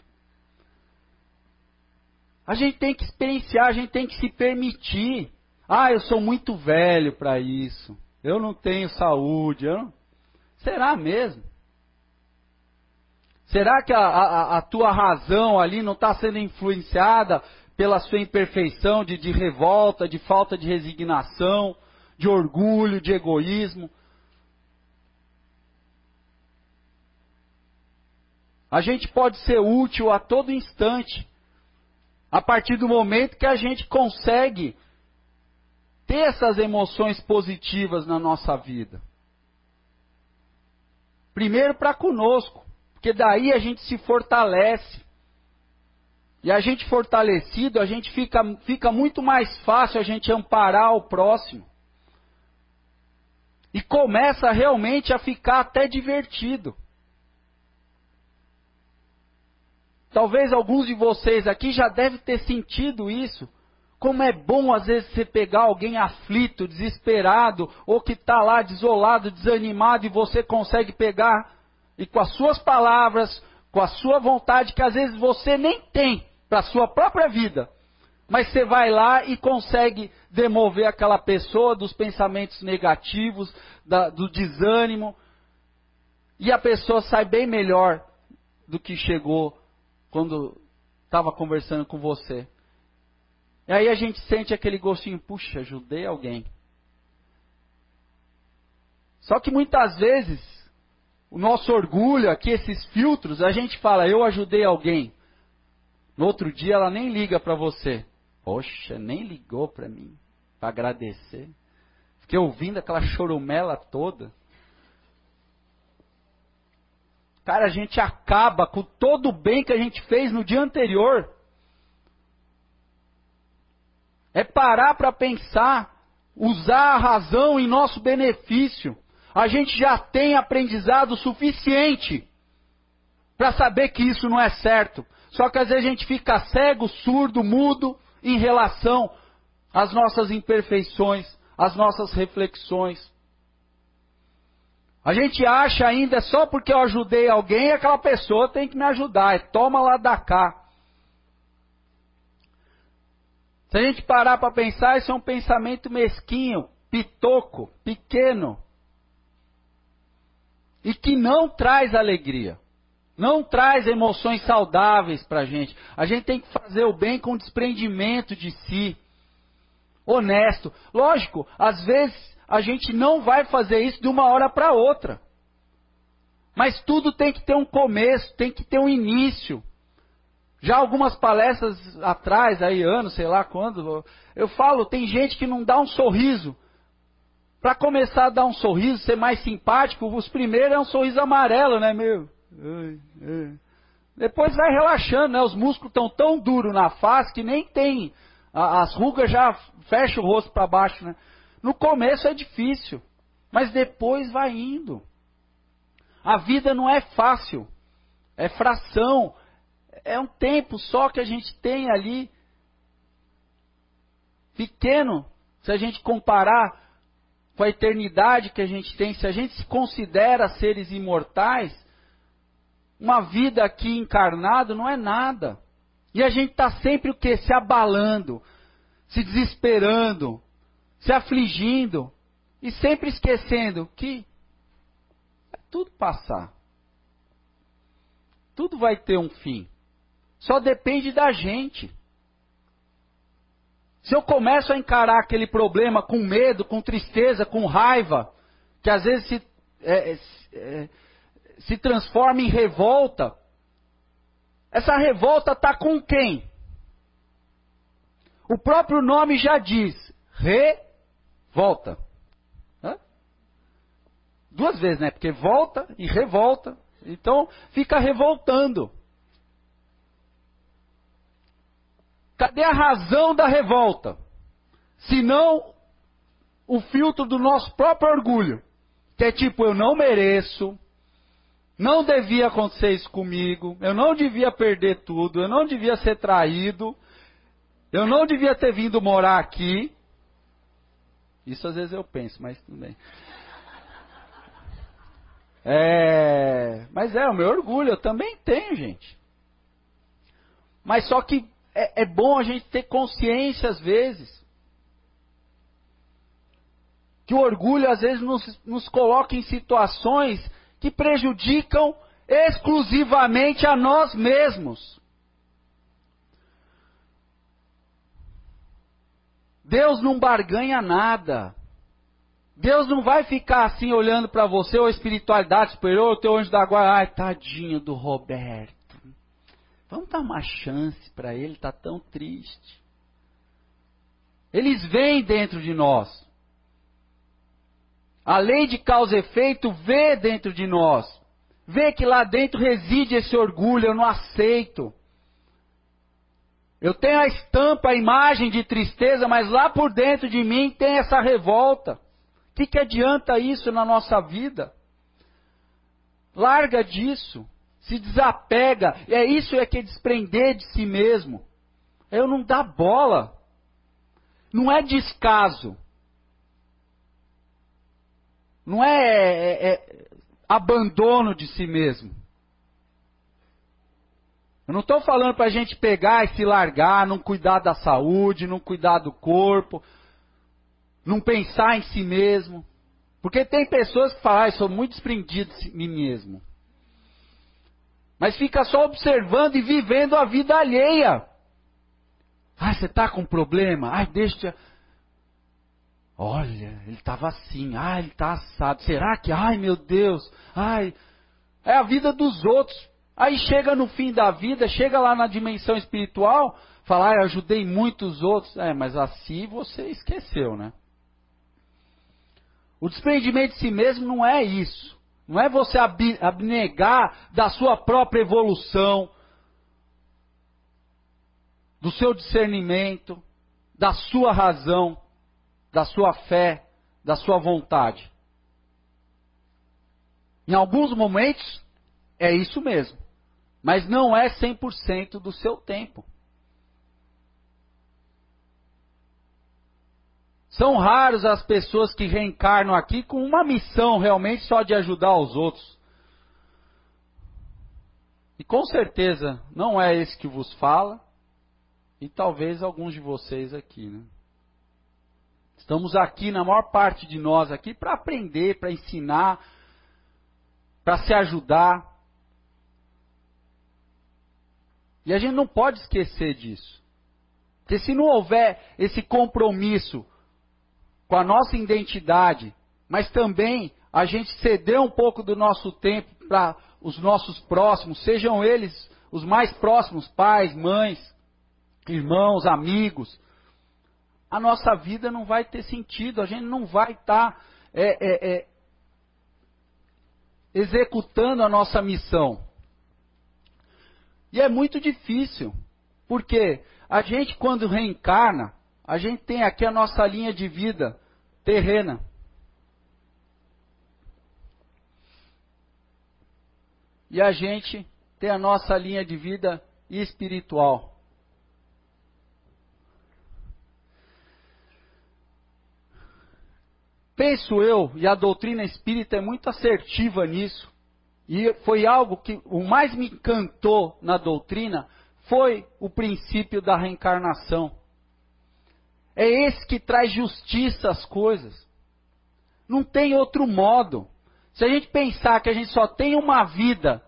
[2.47, 5.31] A gente tem que experienciar, a gente tem que se permitir.
[5.69, 7.99] Ah, eu sou muito velho para isso.
[8.25, 9.67] Eu não tenho saúde.
[9.67, 9.93] Não...
[10.59, 11.43] Será mesmo?
[13.49, 17.43] Será que a, a, a tua razão ali não está sendo influenciada
[17.77, 21.75] pela sua imperfeição de, de revolta, de falta de resignação,
[22.19, 23.89] de orgulho, de egoísmo?
[28.71, 31.27] A gente pode ser útil a todo instante,
[32.31, 34.77] a partir do momento que a gente consegue
[36.07, 39.01] ter essas emoções positivas na nossa vida.
[41.33, 42.68] Primeiro para conosco,
[42.99, 45.01] porque daí a gente se fortalece.
[46.43, 51.03] E a gente fortalecido, a gente fica, fica muito mais fácil a gente amparar o
[51.03, 51.65] próximo.
[53.73, 56.75] E começa realmente a ficar até divertido.
[60.11, 63.49] Talvez alguns de vocês aqui já devem ter sentido isso.
[64.01, 69.31] Como é bom às vezes você pegar alguém aflito, desesperado, ou que está lá desolado,
[69.31, 71.58] desanimado, e você consegue pegar
[71.99, 76.25] e com as suas palavras, com a sua vontade, que às vezes você nem tem
[76.49, 77.69] para a sua própria vida,
[78.29, 83.53] mas você vai lá e consegue demover aquela pessoa dos pensamentos negativos,
[83.85, 85.17] da, do desânimo,
[86.39, 88.05] e a pessoa sai bem melhor
[88.67, 89.59] do que chegou
[90.11, 90.57] quando
[91.05, 92.47] estava conversando com você.
[93.67, 96.45] E aí a gente sente aquele gostinho, puxa, ajudei alguém.
[99.21, 100.41] Só que muitas vezes,
[101.31, 105.13] o nosso orgulho, aqui esses filtros, a gente fala, eu ajudei alguém.
[106.17, 108.05] No outro dia ela nem liga para você.
[108.43, 110.17] Poxa, nem ligou para mim,
[110.59, 111.49] para agradecer.
[112.21, 114.33] Fiquei ouvindo aquela chorumela toda.
[117.45, 121.31] Cara, a gente acaba com todo o bem que a gente fez no dia anterior.
[124.35, 125.95] É parar para pensar,
[126.37, 128.97] usar a razão em nosso benefício.
[129.39, 132.29] A gente já tem aprendizado suficiente
[133.37, 135.07] para saber que isso não é certo.
[135.31, 139.09] Só que às vezes a gente fica cego, surdo, mudo em relação
[139.73, 141.25] às nossas imperfeições,
[141.57, 142.99] às nossas reflexões.
[145.05, 149.37] A gente acha ainda só porque eu ajudei alguém, aquela pessoa tem que me ajudar.
[149.37, 150.65] É toma lá da cá.
[153.71, 158.59] Se a gente parar para pensar, isso é um pensamento mesquinho, pitoco, pequeno.
[160.85, 162.59] E que não traz alegria.
[163.17, 165.77] Não traz emoções saudáveis para a gente.
[165.97, 168.97] A gente tem que fazer o bem com desprendimento de si.
[170.07, 170.73] Honesto.
[170.95, 175.21] Lógico, às vezes a gente não vai fazer isso de uma hora para outra.
[176.55, 179.63] Mas tudo tem que ter um começo, tem que ter um início.
[180.61, 185.63] Já algumas palestras atrás, aí anos, sei lá quando, eu falo, tem gente que não
[185.63, 186.57] dá um sorriso.
[187.61, 191.81] Para começar a dar um sorriso, ser mais simpático, os primeiros é um sorriso amarelo,
[191.81, 192.29] né, meu?
[194.17, 195.43] Depois vai relaxando, né?
[195.43, 198.13] Os músculos estão tão duros na face que nem tem.
[198.53, 199.53] As rugas já
[199.89, 201.17] fecham o rosto para baixo, né?
[201.63, 203.03] No começo é difícil,
[203.51, 205.03] mas depois vai indo.
[206.23, 207.67] A vida não é fácil,
[208.37, 209.35] é fração,
[210.05, 212.31] é um tempo só que a gente tem ali,
[214.57, 215.27] pequeno,
[215.63, 216.88] se a gente comparar
[217.59, 221.77] com a eternidade que a gente tem, se a gente se considera seres imortais,
[223.01, 225.59] uma vida aqui encarnado não é nada.
[226.15, 227.37] E a gente está sempre o que?
[227.39, 228.41] Se abalando,
[229.09, 230.41] se desesperando,
[231.01, 232.13] se afligindo
[232.63, 234.25] e sempre esquecendo que
[235.51, 236.53] vai tudo passar.
[238.55, 239.69] Tudo vai ter um fim.
[240.39, 241.91] Só depende da gente.
[244.03, 248.33] Se eu começo a encarar aquele problema com medo, com tristeza, com raiva,
[248.83, 249.43] que às vezes se,
[249.83, 250.19] é, é,
[250.53, 250.89] é
[251.61, 253.35] se transforma em revolta,
[254.71, 256.49] essa revolta está com quem?
[258.49, 259.95] O próprio nome já diz:
[260.35, 261.99] revolta.
[264.59, 265.13] Duas vezes, né?
[265.13, 266.77] Porque volta e revolta.
[267.07, 268.91] Então fica revoltando.
[272.39, 274.17] Cadê a razão da revolta?
[274.99, 275.75] Se não
[276.69, 278.63] o filtro do nosso próprio orgulho.
[279.17, 280.79] Que é tipo, eu não mereço,
[281.77, 286.95] não devia acontecer isso comigo, eu não devia perder tudo, eu não devia ser traído,
[287.91, 289.93] eu não devia ter vindo morar aqui.
[291.45, 292.97] Isso às vezes eu penso, mas tudo bem.
[295.71, 299.19] É, mas é o meu orgulho, eu também tenho, gente.
[300.83, 301.47] Mas só que
[301.79, 304.29] é, é bom a gente ter consciência às vezes.
[307.25, 310.45] Que o orgulho às vezes nos, nos coloca em situações
[310.81, 311.95] que prejudicam
[312.27, 314.99] exclusivamente a nós mesmos.
[319.65, 321.55] Deus não barganha nada.
[322.57, 326.51] Deus não vai ficar assim olhando para você, ou a espiritualidade superior, o teu anjo
[326.51, 328.78] da guarda, ai, tadinho do Roberto.
[329.89, 332.83] Vamos dar uma chance para ele, está tão triste.
[334.53, 336.09] Eles vêm dentro de nós.
[338.25, 341.07] A lei de causa e efeito vê dentro de nós.
[341.67, 344.93] Vê que lá dentro reside esse orgulho, eu não aceito.
[346.81, 350.99] Eu tenho a estampa, a imagem de tristeza, mas lá por dentro de mim tem
[350.99, 351.95] essa revolta.
[351.95, 354.73] O que, que adianta isso na nossa vida?
[356.35, 357.49] Larga disso
[357.89, 358.95] se desapega.
[359.09, 361.43] É isso é que é desprender de si mesmo.
[362.11, 363.35] Eu não dá bola.
[364.53, 365.77] Não é descaso.
[368.65, 370.09] Não é, é, é
[370.49, 372.15] abandono de si mesmo.
[374.67, 378.47] Eu não estou falando para a gente pegar e se largar, não cuidar da saúde,
[378.47, 379.83] não cuidar do corpo,
[381.07, 382.63] não pensar em si mesmo.
[383.23, 386.43] Porque tem pessoas que falam, ah, eu sou muito desprendido de mim mesmo
[388.19, 391.25] mas fica só observando e vivendo a vida alheia.
[392.59, 393.91] Ah, você está com problema?
[393.93, 394.55] Ai, deixa.
[396.17, 397.77] Olha, ele estava assim.
[397.77, 398.83] Ah, ele está assado.
[398.83, 399.31] Será que?
[399.31, 400.21] Ai, meu Deus.
[400.55, 400.93] Ai,
[401.65, 402.77] é a vida dos outros.
[403.17, 407.65] Aí chega no fim da vida, chega lá na dimensão espiritual, fala, ah, eu ajudei
[407.65, 408.57] muitos outros.
[408.57, 410.73] É, mas assim você esqueceu, né?
[412.81, 414.98] O desprendimento de si mesmo não é isso.
[415.29, 419.11] Não é você abnegar da sua própria evolução,
[421.81, 423.23] do seu discernimento,
[423.79, 424.99] da sua razão,
[425.71, 426.67] da sua fé,
[427.05, 428.11] da sua vontade.
[430.47, 431.63] Em alguns momentos
[432.19, 432.99] é isso mesmo,
[433.63, 436.03] mas não é 100% do seu tempo.
[440.59, 445.37] São raros as pessoas que reencarnam aqui com uma missão realmente só de ajudar os
[445.37, 445.79] outros.
[448.37, 451.01] E com certeza não é esse que vos fala,
[452.01, 454.03] e talvez alguns de vocês aqui, né?
[455.57, 459.39] Estamos aqui, na maior parte de nós aqui, para aprender, para ensinar,
[460.85, 461.87] para se ajudar.
[465.07, 466.83] E a gente não pode esquecer disso.
[467.63, 470.07] Porque se não houver esse compromisso
[471.09, 472.55] com a nossa identidade,
[472.89, 478.45] mas também a gente ceder um pouco do nosso tempo para os nossos próximos, sejam
[478.45, 480.99] eles os mais próximos, pais, mães,
[481.89, 483.19] irmãos, amigos,
[484.31, 487.41] a nossa vida não vai ter sentido, a gente não vai estar tá,
[487.73, 488.47] é, é, é,
[490.55, 492.45] executando a nossa missão.
[494.31, 495.55] E é muito difícil,
[496.07, 498.53] porque a gente, quando reencarna,
[498.89, 500.99] a gente tem aqui a nossa linha de vida
[501.45, 502.01] terrena.
[507.11, 507.87] E a gente
[508.19, 510.99] tem a nossa linha de vida espiritual.
[517.15, 520.73] penso eu, e a doutrina espírita é muito assertiva nisso,
[521.29, 524.89] e foi algo que o mais me encantou na doutrina
[525.23, 527.78] foi o princípio da reencarnação.
[529.19, 531.53] É esse que traz justiça às coisas.
[532.69, 534.07] Não tem outro modo.
[534.55, 537.03] Se a gente pensar que a gente só tem uma vida,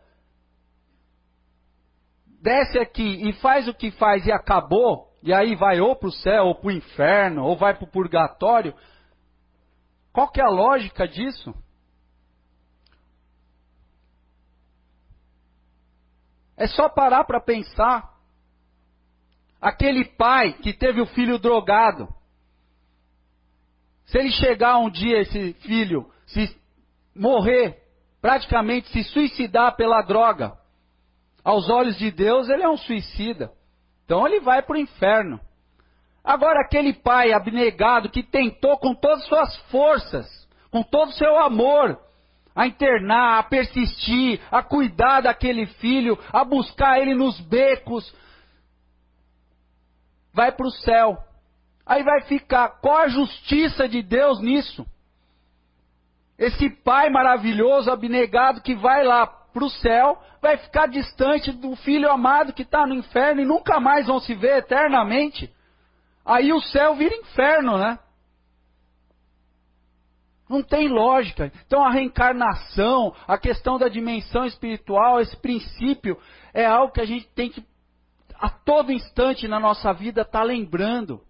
[2.42, 6.12] desce aqui e faz o que faz e acabou, e aí vai ou para o
[6.12, 8.74] céu, ou para o inferno, ou vai para o purgatório,
[10.12, 11.54] qual que é a lógica disso?
[16.56, 18.09] É só parar para pensar.
[19.60, 22.08] Aquele pai que teve o filho drogado.
[24.06, 26.56] Se ele chegar um dia, esse filho, se
[27.14, 27.78] morrer,
[28.20, 30.58] praticamente se suicidar pela droga,
[31.44, 33.52] aos olhos de Deus ele é um suicida.
[34.04, 35.40] Então ele vai para o inferno.
[36.22, 41.38] Agora, aquele pai abnegado que tentou com todas as suas forças, com todo o seu
[41.38, 41.98] amor,
[42.54, 48.14] a internar, a persistir, a cuidar daquele filho, a buscar ele nos becos,
[50.32, 51.18] vai para o céu.
[51.84, 54.86] Aí vai ficar, qual a justiça de Deus nisso?
[56.38, 62.10] Esse pai maravilhoso, abnegado, que vai lá para o céu, vai ficar distante do filho
[62.10, 65.52] amado que está no inferno e nunca mais vão se ver eternamente.
[66.24, 67.98] Aí o céu vira inferno, né?
[70.48, 71.52] Não tem lógica.
[71.66, 76.18] Então a reencarnação, a questão da dimensão espiritual, esse princípio,
[76.52, 77.64] é algo que a gente tem que,
[78.40, 81.20] a todo instante na nossa vida, estar tá lembrando.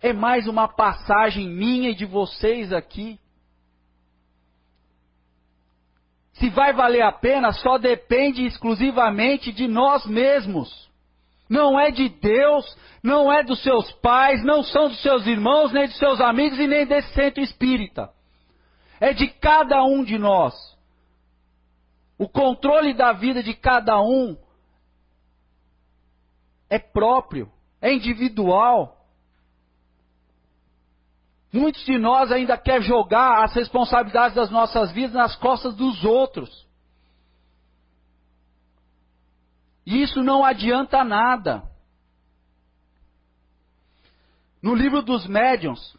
[0.00, 3.20] É mais uma passagem minha e de vocês aqui.
[6.32, 10.88] Se vai valer a pena, só depende exclusivamente de nós mesmos.
[11.48, 12.64] Não é de Deus,
[13.02, 16.66] não é dos seus pais, não são dos seus irmãos, nem dos seus amigos e
[16.66, 18.08] nem desse centro espírita.
[18.98, 20.54] É de cada um de nós.
[22.16, 24.36] O controle da vida de cada um
[26.68, 27.50] é próprio,
[27.80, 28.96] é individual.
[31.52, 36.66] Muitos de nós ainda quer jogar as responsabilidades das nossas vidas nas costas dos outros.
[39.86, 41.62] E isso não adianta nada.
[44.60, 45.96] No livro dos médiuns,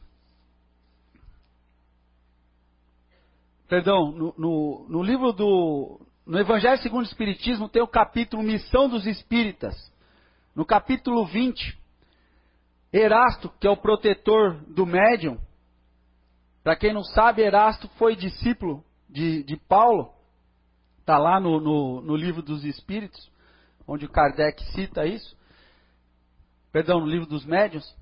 [3.68, 6.00] perdão, no, no, no, livro do.
[6.24, 9.76] No Evangelho segundo o Espiritismo tem o capítulo Missão dos Espíritas.
[10.56, 11.78] No capítulo 20,
[12.92, 15.40] Erasto, que é o protetor do médium,
[16.64, 20.12] para quem não sabe, Erasto foi discípulo de, de Paulo,
[21.00, 23.30] está lá no, no, no livro dos Espíritos
[23.90, 25.36] onde Kardec cita isso,
[26.72, 27.96] perdão, no livro dos médiuns,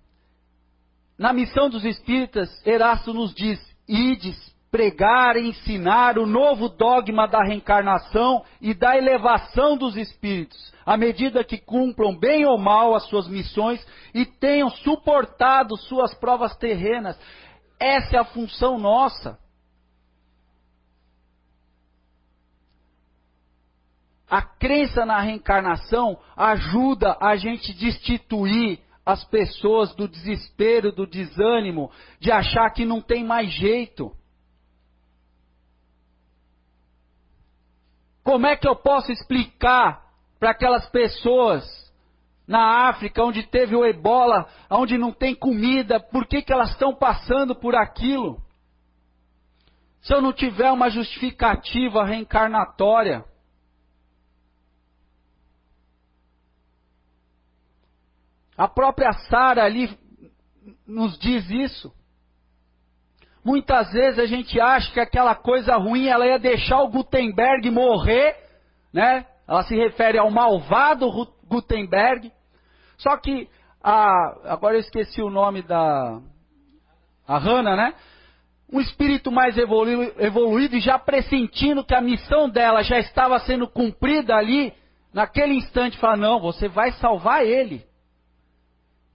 [1.17, 7.43] na missão dos espíritas, Erasto nos diz: ides pregar e ensinar o novo dogma da
[7.43, 13.27] reencarnação e da elevação dos espíritos, à medida que cumpram bem ou mal as suas
[13.27, 17.19] missões e tenham suportado suas provas terrenas.
[17.79, 19.39] Essa é a função nossa.
[24.29, 32.31] A crença na reencarnação ajuda a gente destituir as pessoas do desespero, do desânimo, de
[32.31, 34.11] achar que não tem mais jeito.
[38.27, 40.03] Como é que eu posso explicar
[40.37, 41.63] para aquelas pessoas
[42.45, 46.93] na África, onde teve o ebola, onde não tem comida, por que, que elas estão
[46.93, 48.41] passando por aquilo?
[50.01, 53.23] Se eu não tiver uma justificativa reencarnatória.
[58.57, 59.97] A própria Sara ali
[60.85, 61.96] nos diz isso.
[63.47, 68.35] Muitas vezes a gente acha que aquela coisa ruim ela ia deixar o Gutenberg morrer,
[68.91, 69.25] né?
[69.47, 71.09] Ela se refere ao malvado
[71.47, 72.29] Gutenberg.
[72.97, 73.47] Só que
[73.81, 76.19] a, agora eu esqueci o nome da
[77.25, 77.93] a Hannah, né?
[78.69, 83.65] Um espírito mais evoluído, evoluído e já pressentindo que a missão dela já estava sendo
[83.65, 84.73] cumprida ali,
[85.13, 87.85] naquele instante fala: "Não, você vai salvar ele".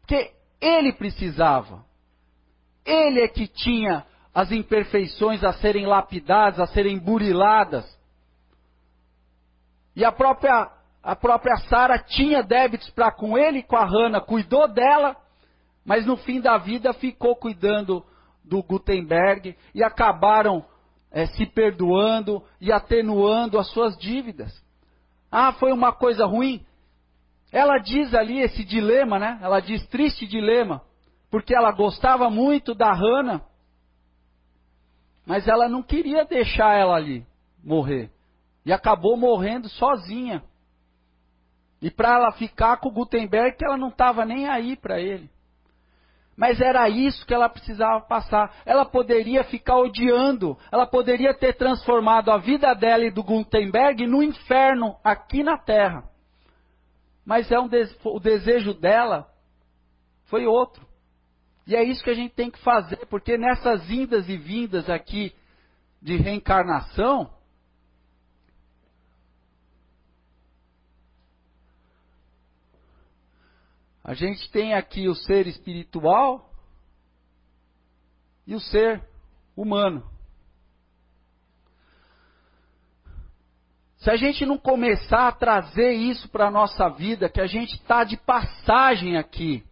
[0.01, 1.85] Porque ele precisava.
[2.83, 7.87] Ele é que tinha as imperfeições a serem lapidadas, a serem buriladas.
[9.95, 10.71] E a própria
[11.03, 15.17] a própria Sara tinha débitos para com ele com a Hannah, cuidou dela,
[15.85, 18.05] mas no fim da vida ficou cuidando
[18.45, 20.65] do Gutenberg e acabaram
[21.11, 24.53] é, se perdoando e atenuando as suas dívidas.
[25.31, 26.65] Ah, foi uma coisa ruim?
[27.51, 29.39] Ela diz ali esse dilema, né?
[29.43, 30.83] Ela diz triste dilema,
[31.31, 33.43] porque ela gostava muito da Hannah,
[35.25, 37.27] Mas ela não queria deixar ela ali
[37.63, 38.11] morrer.
[38.65, 40.43] E acabou morrendo sozinha.
[41.81, 45.29] E para ela ficar com o Gutenberg, ela não estava nem aí para ele.
[46.37, 48.55] Mas era isso que ela precisava passar.
[48.65, 54.23] Ela poderia ficar odiando, ela poderia ter transformado a vida dela e do Gutenberg no
[54.23, 56.05] inferno aqui na Terra.
[57.25, 57.69] Mas é um
[58.05, 59.29] o desejo dela
[60.25, 60.87] foi outro.
[61.67, 65.35] E é isso que a gente tem que fazer, porque nessas indas e vindas aqui
[66.01, 67.31] de reencarnação,
[74.05, 76.51] A gente tem aqui o ser espiritual
[78.47, 79.03] e o ser
[79.57, 80.05] humano.
[83.99, 87.75] Se a gente não começar a trazer isso para a nossa vida, que a gente
[87.75, 89.65] está de passagem aqui,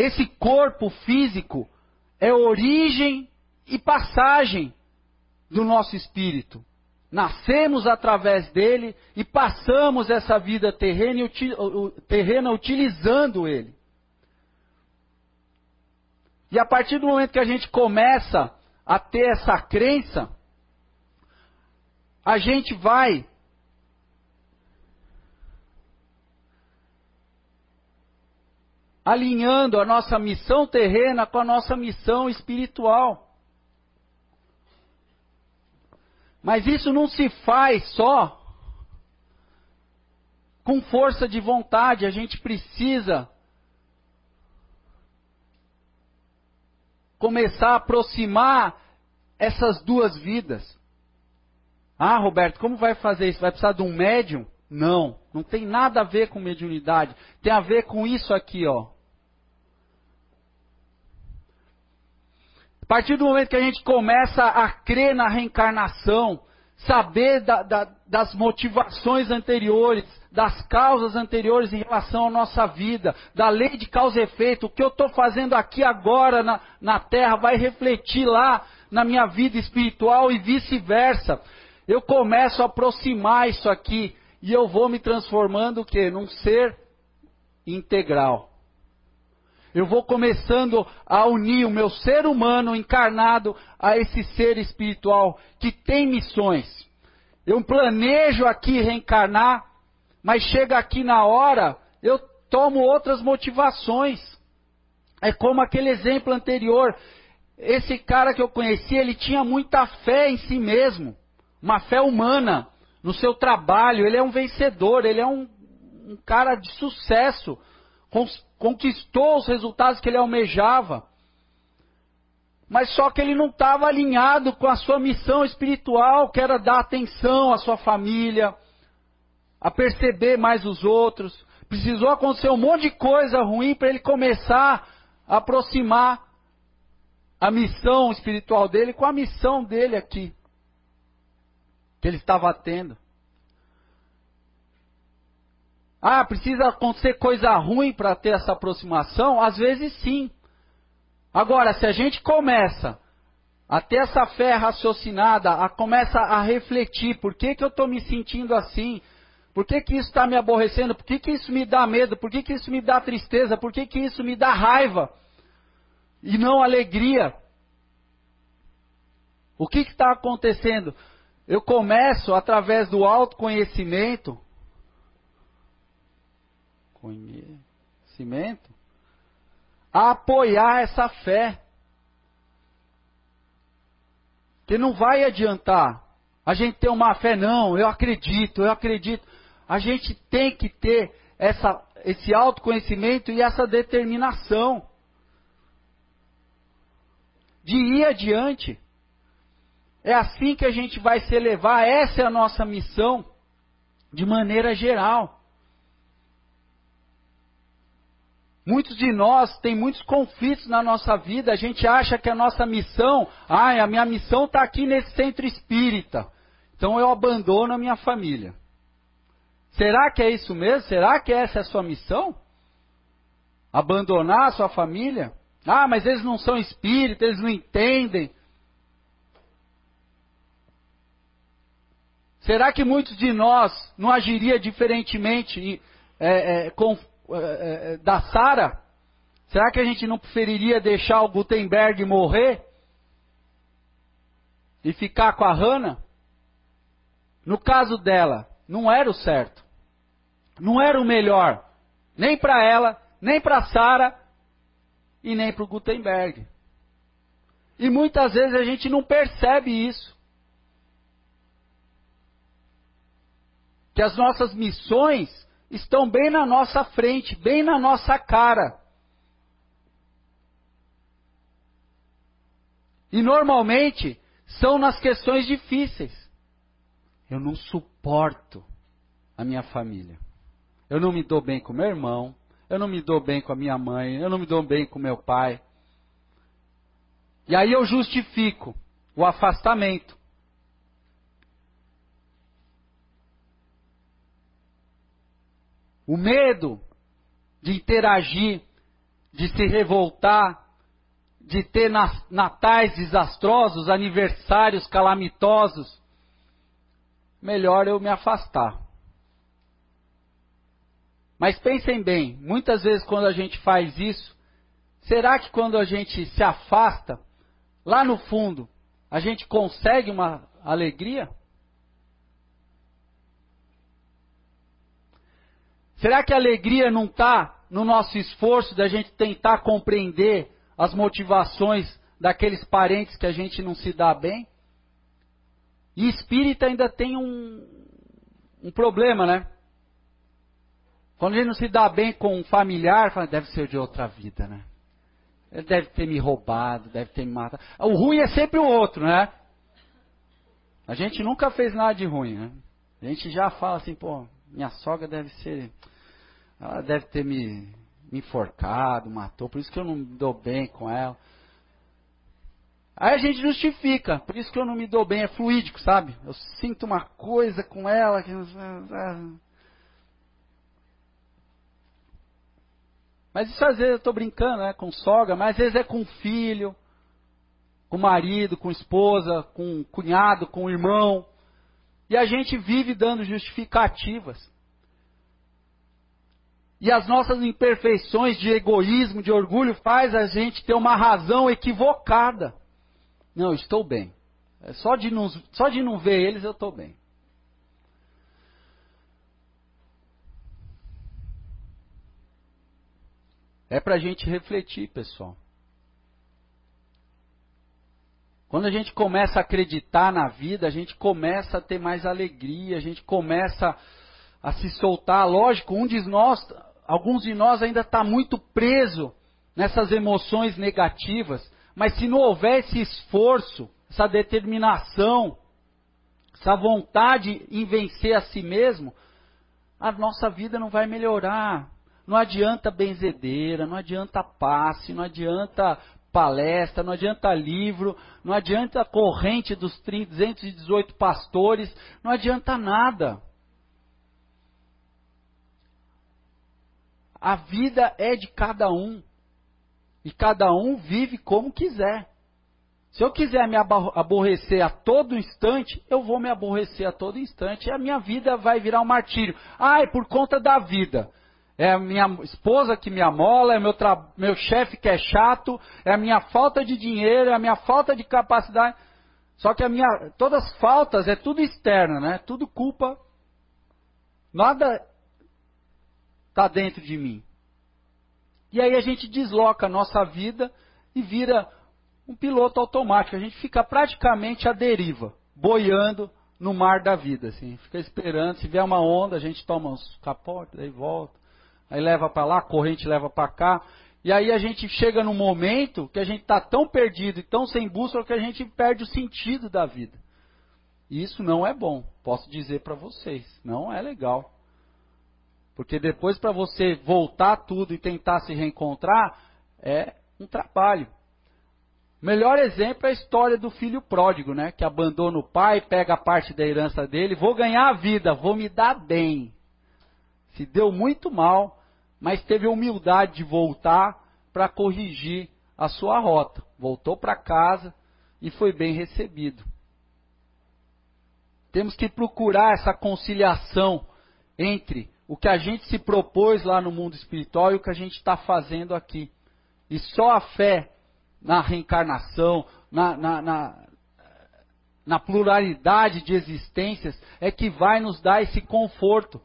[0.00, 1.68] esse corpo físico
[2.18, 3.28] é origem
[3.66, 4.72] e passagem
[5.50, 6.64] do nosso espírito.
[7.12, 11.28] Nascemos através dele e passamos essa vida terrena,
[12.08, 13.74] terrena utilizando ele.
[16.50, 18.52] E a partir do momento que a gente começa
[18.86, 20.30] a ter essa crença,
[22.24, 23.26] a gente vai
[29.04, 33.28] alinhando a nossa missão terrena com a nossa missão espiritual.
[36.42, 38.40] Mas isso não se faz só
[40.64, 43.28] com força de vontade, a gente precisa
[47.18, 48.80] começar a aproximar
[49.38, 50.78] essas duas vidas.
[51.98, 53.40] Ah, Roberto, como vai fazer isso?
[53.40, 54.46] Vai precisar de um médium?
[54.70, 57.14] Não, não tem nada a ver com mediunidade.
[57.42, 58.88] Tem a ver com isso aqui, ó.
[62.90, 66.40] partir do momento que a gente começa a crer na reencarnação,
[66.78, 73.48] saber da, da, das motivações anteriores, das causas anteriores em relação à nossa vida, da
[73.48, 77.36] lei de causa e efeito, o que eu estou fazendo aqui agora na, na Terra
[77.36, 81.40] vai refletir lá na minha vida espiritual e vice-versa.
[81.86, 86.10] Eu começo a aproximar isso aqui e eu vou me transformando o quê?
[86.10, 86.76] Num ser
[87.66, 88.48] integral.
[89.74, 95.70] Eu vou começando a unir o meu ser humano encarnado a esse ser espiritual que
[95.70, 96.66] tem missões.
[97.46, 99.64] Eu planejo aqui reencarnar,
[100.22, 102.18] mas chega aqui na hora, eu
[102.48, 104.20] tomo outras motivações.
[105.22, 106.94] É como aquele exemplo anterior.
[107.56, 111.14] Esse cara que eu conheci, ele tinha muita fé em si mesmo,
[111.62, 112.66] uma fé humana
[113.02, 114.06] no seu trabalho.
[114.06, 115.48] Ele é um vencedor, ele é um,
[116.06, 117.58] um cara de sucesso
[118.58, 121.04] conquistou os resultados que ele almejava.
[122.68, 126.80] Mas só que ele não estava alinhado com a sua missão espiritual, que era dar
[126.80, 128.54] atenção à sua família,
[129.60, 131.34] a perceber mais os outros.
[131.68, 134.86] Precisou acontecer um monte de coisa ruim para ele começar
[135.26, 136.20] a aproximar
[137.40, 140.32] a missão espiritual dele com a missão dele aqui,
[142.00, 142.96] que ele estava tendo.
[146.00, 149.40] Ah, precisa acontecer coisa ruim para ter essa aproximação?
[149.40, 150.30] Às vezes sim.
[151.32, 152.98] Agora, se a gente começa
[153.68, 158.00] a ter essa fé raciocinada, a começa a refletir, por que, que eu estou me
[158.00, 159.00] sentindo assim?
[159.52, 160.94] Por que, que isso está me aborrecendo?
[160.94, 162.16] Por que, que isso me dá medo?
[162.16, 163.56] Por que, que isso me dá tristeza?
[163.56, 165.12] Por que, que isso me dá raiva?
[166.22, 167.34] E não alegria?
[169.58, 170.94] O que está acontecendo?
[171.50, 174.38] Eu começo, através do autoconhecimento,
[176.94, 178.70] conhecimento,
[179.92, 181.60] a apoiar essa fé.
[184.64, 186.04] Que não vai adiantar
[186.46, 189.26] a gente ter uma fé, não, eu acredito, eu acredito.
[189.68, 194.88] A gente tem que ter essa, esse autoconhecimento e essa determinação
[197.64, 198.78] de ir adiante.
[200.02, 203.24] É assim que a gente vai se elevar, essa é a nossa missão,
[204.12, 205.40] de maneira geral.
[208.64, 211.52] Muitos de nós têm muitos conflitos na nossa vida.
[211.52, 215.46] A gente acha que a nossa missão, ah, a minha missão está aqui nesse centro
[215.46, 216.26] espírita.
[216.76, 218.54] Então eu abandono a minha família.
[219.72, 220.88] Será que é isso mesmo?
[220.88, 222.34] Será que essa é a sua missão?
[223.72, 225.32] Abandonar a sua família?
[225.66, 228.30] Ah, mas eles não são espíritas, eles não entendem.
[232.50, 235.80] Será que muitos de nós não agiria diferentemente
[236.18, 236.98] é, é, com,
[237.30, 238.76] é, é, da Sara,
[239.50, 242.60] será que a gente não preferiria deixar o Gutenberg morrer?
[244.82, 245.98] e ficar com a Hannah,
[247.46, 249.62] no caso dela, não era o certo.
[250.58, 251.64] Não era o melhor,
[252.16, 254.18] nem para ela, nem para Sara
[255.22, 256.44] e nem para o Gutenberg.
[257.78, 260.18] E muitas vezes a gente não percebe isso.
[264.00, 265.28] Que as nossas missões
[265.70, 268.80] estão bem na nossa frente, bem na nossa cara.
[273.12, 274.18] E normalmente
[274.58, 276.14] são nas questões difíceis.
[277.28, 278.64] Eu não suporto
[279.36, 280.18] a minha família.
[280.88, 282.34] Eu não me dou bem com meu irmão.
[282.70, 284.16] Eu não me dou bem com a minha mãe.
[284.16, 285.60] Eu não me dou bem com meu pai.
[287.46, 288.74] E aí eu justifico
[289.14, 290.16] o afastamento.
[296.10, 296.80] O medo
[297.62, 298.60] de interagir,
[299.32, 300.60] de se revoltar,
[301.40, 301.88] de ter
[302.28, 306.02] natais desastrosos, aniversários calamitosos,
[307.40, 308.76] melhor eu me afastar.
[311.38, 314.36] Mas pensem bem, muitas vezes quando a gente faz isso,
[315.02, 317.20] será que quando a gente se afasta,
[317.86, 318.68] lá no fundo,
[319.08, 321.30] a gente consegue uma alegria?
[326.00, 331.86] Será que a alegria não está no nosso esforço da gente tentar compreender as motivações
[332.18, 334.46] daqueles parentes que a gente não se dá bem?
[335.96, 337.66] E espírita ainda tem um,
[338.62, 339.46] um problema, né?
[341.18, 344.06] Quando a gente não se dá bem com um familiar, fala, deve ser de outra
[344.06, 344.64] vida, né?
[345.52, 347.62] Ele deve ter me roubado, deve ter me matado.
[347.78, 349.30] O ruim é sempre o outro, né?
[350.88, 352.50] A gente nunca fez nada de ruim, né?
[353.02, 355.70] A gente já fala assim, pô, minha sogra deve ser.
[356.60, 357.74] Ela deve ter me,
[358.12, 361.16] me enforcado, matou, por isso que eu não me dou bem com ela.
[362.94, 366.14] Aí a gente justifica, por isso que eu não me dou bem, é fluídico, sabe?
[366.22, 368.30] Eu sinto uma coisa com ela que.
[373.32, 374.74] Mas isso às vezes eu estou brincando, né?
[374.74, 376.76] Com sogra, mas às vezes é com filho,
[377.88, 381.24] com marido, com esposa, com cunhado, com irmão.
[382.10, 384.38] E a gente vive dando justificativas.
[386.80, 392.54] E as nossas imperfeições de egoísmo, de orgulho, faz a gente ter uma razão equivocada.
[393.36, 394.14] Não, estou bem.
[394.62, 396.96] É só, de não, só de não ver eles eu estou bem.
[403.68, 405.36] É para a gente refletir, pessoal.
[408.48, 412.78] Quando a gente começa a acreditar na vida, a gente começa a ter mais alegria,
[412.78, 413.76] a gente começa
[414.42, 415.28] a se soltar.
[415.28, 416.44] Lógico, um de nós,
[416.90, 419.14] alguns de nós ainda está muito preso
[419.54, 421.40] nessas emoções negativas,
[421.72, 425.38] mas se não houver esse esforço, essa determinação,
[426.34, 428.92] essa vontade em vencer a si mesmo,
[429.78, 431.68] a nossa vida não vai melhorar.
[432.04, 435.78] Não adianta benzedeira, não adianta passe, não adianta
[436.12, 441.72] palestra, não adianta livro, não adianta corrente dos 218 pastores,
[442.02, 443.22] não adianta nada.
[447.20, 449.02] A vida é de cada um.
[450.04, 452.08] E cada um vive como quiser.
[452.90, 457.68] Se eu quiser me aborrecer a todo instante, eu vou me aborrecer a todo instante
[457.68, 459.36] e a minha vida vai virar um martírio.
[459.58, 461.10] Ah, é por conta da vida
[461.60, 463.74] é a minha esposa que me amola, é meu,
[464.16, 467.94] meu chefe que é chato, é a minha falta de dinheiro, é a minha falta
[467.94, 468.74] de capacidade.
[469.36, 472.18] Só que a minha, todas as faltas é tudo externo, né?
[472.24, 472.96] Tudo culpa.
[474.32, 474.80] Nada
[476.30, 477.22] está dentro de mim.
[478.52, 480.50] E aí a gente desloca a nossa vida
[480.94, 481.46] e vira
[482.08, 483.14] um piloto automático.
[483.14, 487.56] A gente fica praticamente à deriva, boiando no mar da vida, assim.
[487.58, 491.20] Fica esperando, se vier uma onda, a gente toma uns capotes, aí volta
[491.70, 493.62] aí leva para lá, a corrente leva para cá.
[494.02, 497.46] E aí a gente chega num momento que a gente está tão perdido e tão
[497.46, 499.96] sem bússola que a gente perde o sentido da vida.
[500.90, 504.32] E isso não é bom, posso dizer para vocês, não é legal.
[505.60, 509.18] Porque depois para você voltar tudo e tentar se reencontrar
[509.60, 510.86] é um trabalho.
[512.02, 514.52] O melhor exemplo é a história do filho pródigo, né?
[514.52, 518.34] Que abandona o pai, pega a parte da herança dele, vou ganhar a vida, vou
[518.34, 519.34] me dar bem.
[520.32, 521.60] Se deu muito mal,
[522.00, 524.02] mas teve a humildade de voltar
[524.32, 526.42] para corrigir a sua rota.
[526.58, 527.74] Voltou para casa
[528.22, 529.44] e foi bem recebido.
[531.52, 533.84] Temos que procurar essa conciliação
[534.38, 537.74] entre o que a gente se propôs lá no mundo espiritual e o que a
[537.74, 539.10] gente está fazendo aqui.
[539.68, 540.70] E só a fé
[541.20, 543.66] na reencarnação, na, na, na,
[544.86, 549.20] na pluralidade de existências, é que vai nos dar esse conforto,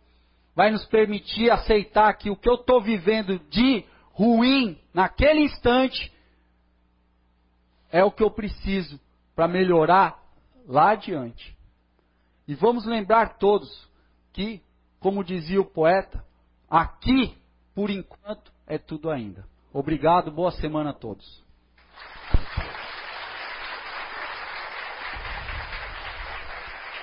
[0.55, 6.11] vai nos permitir aceitar que o que eu estou vivendo de ruim naquele instante
[7.91, 8.99] é o que eu preciso
[9.35, 10.17] para melhorar
[10.67, 11.55] lá adiante.
[12.47, 13.69] E vamos lembrar todos
[14.33, 14.63] que,
[15.05, 16.25] como dizia o poeta,
[16.67, 17.37] aqui,
[17.75, 19.45] por enquanto, é tudo ainda.
[19.71, 21.44] Obrigado, boa semana a todos.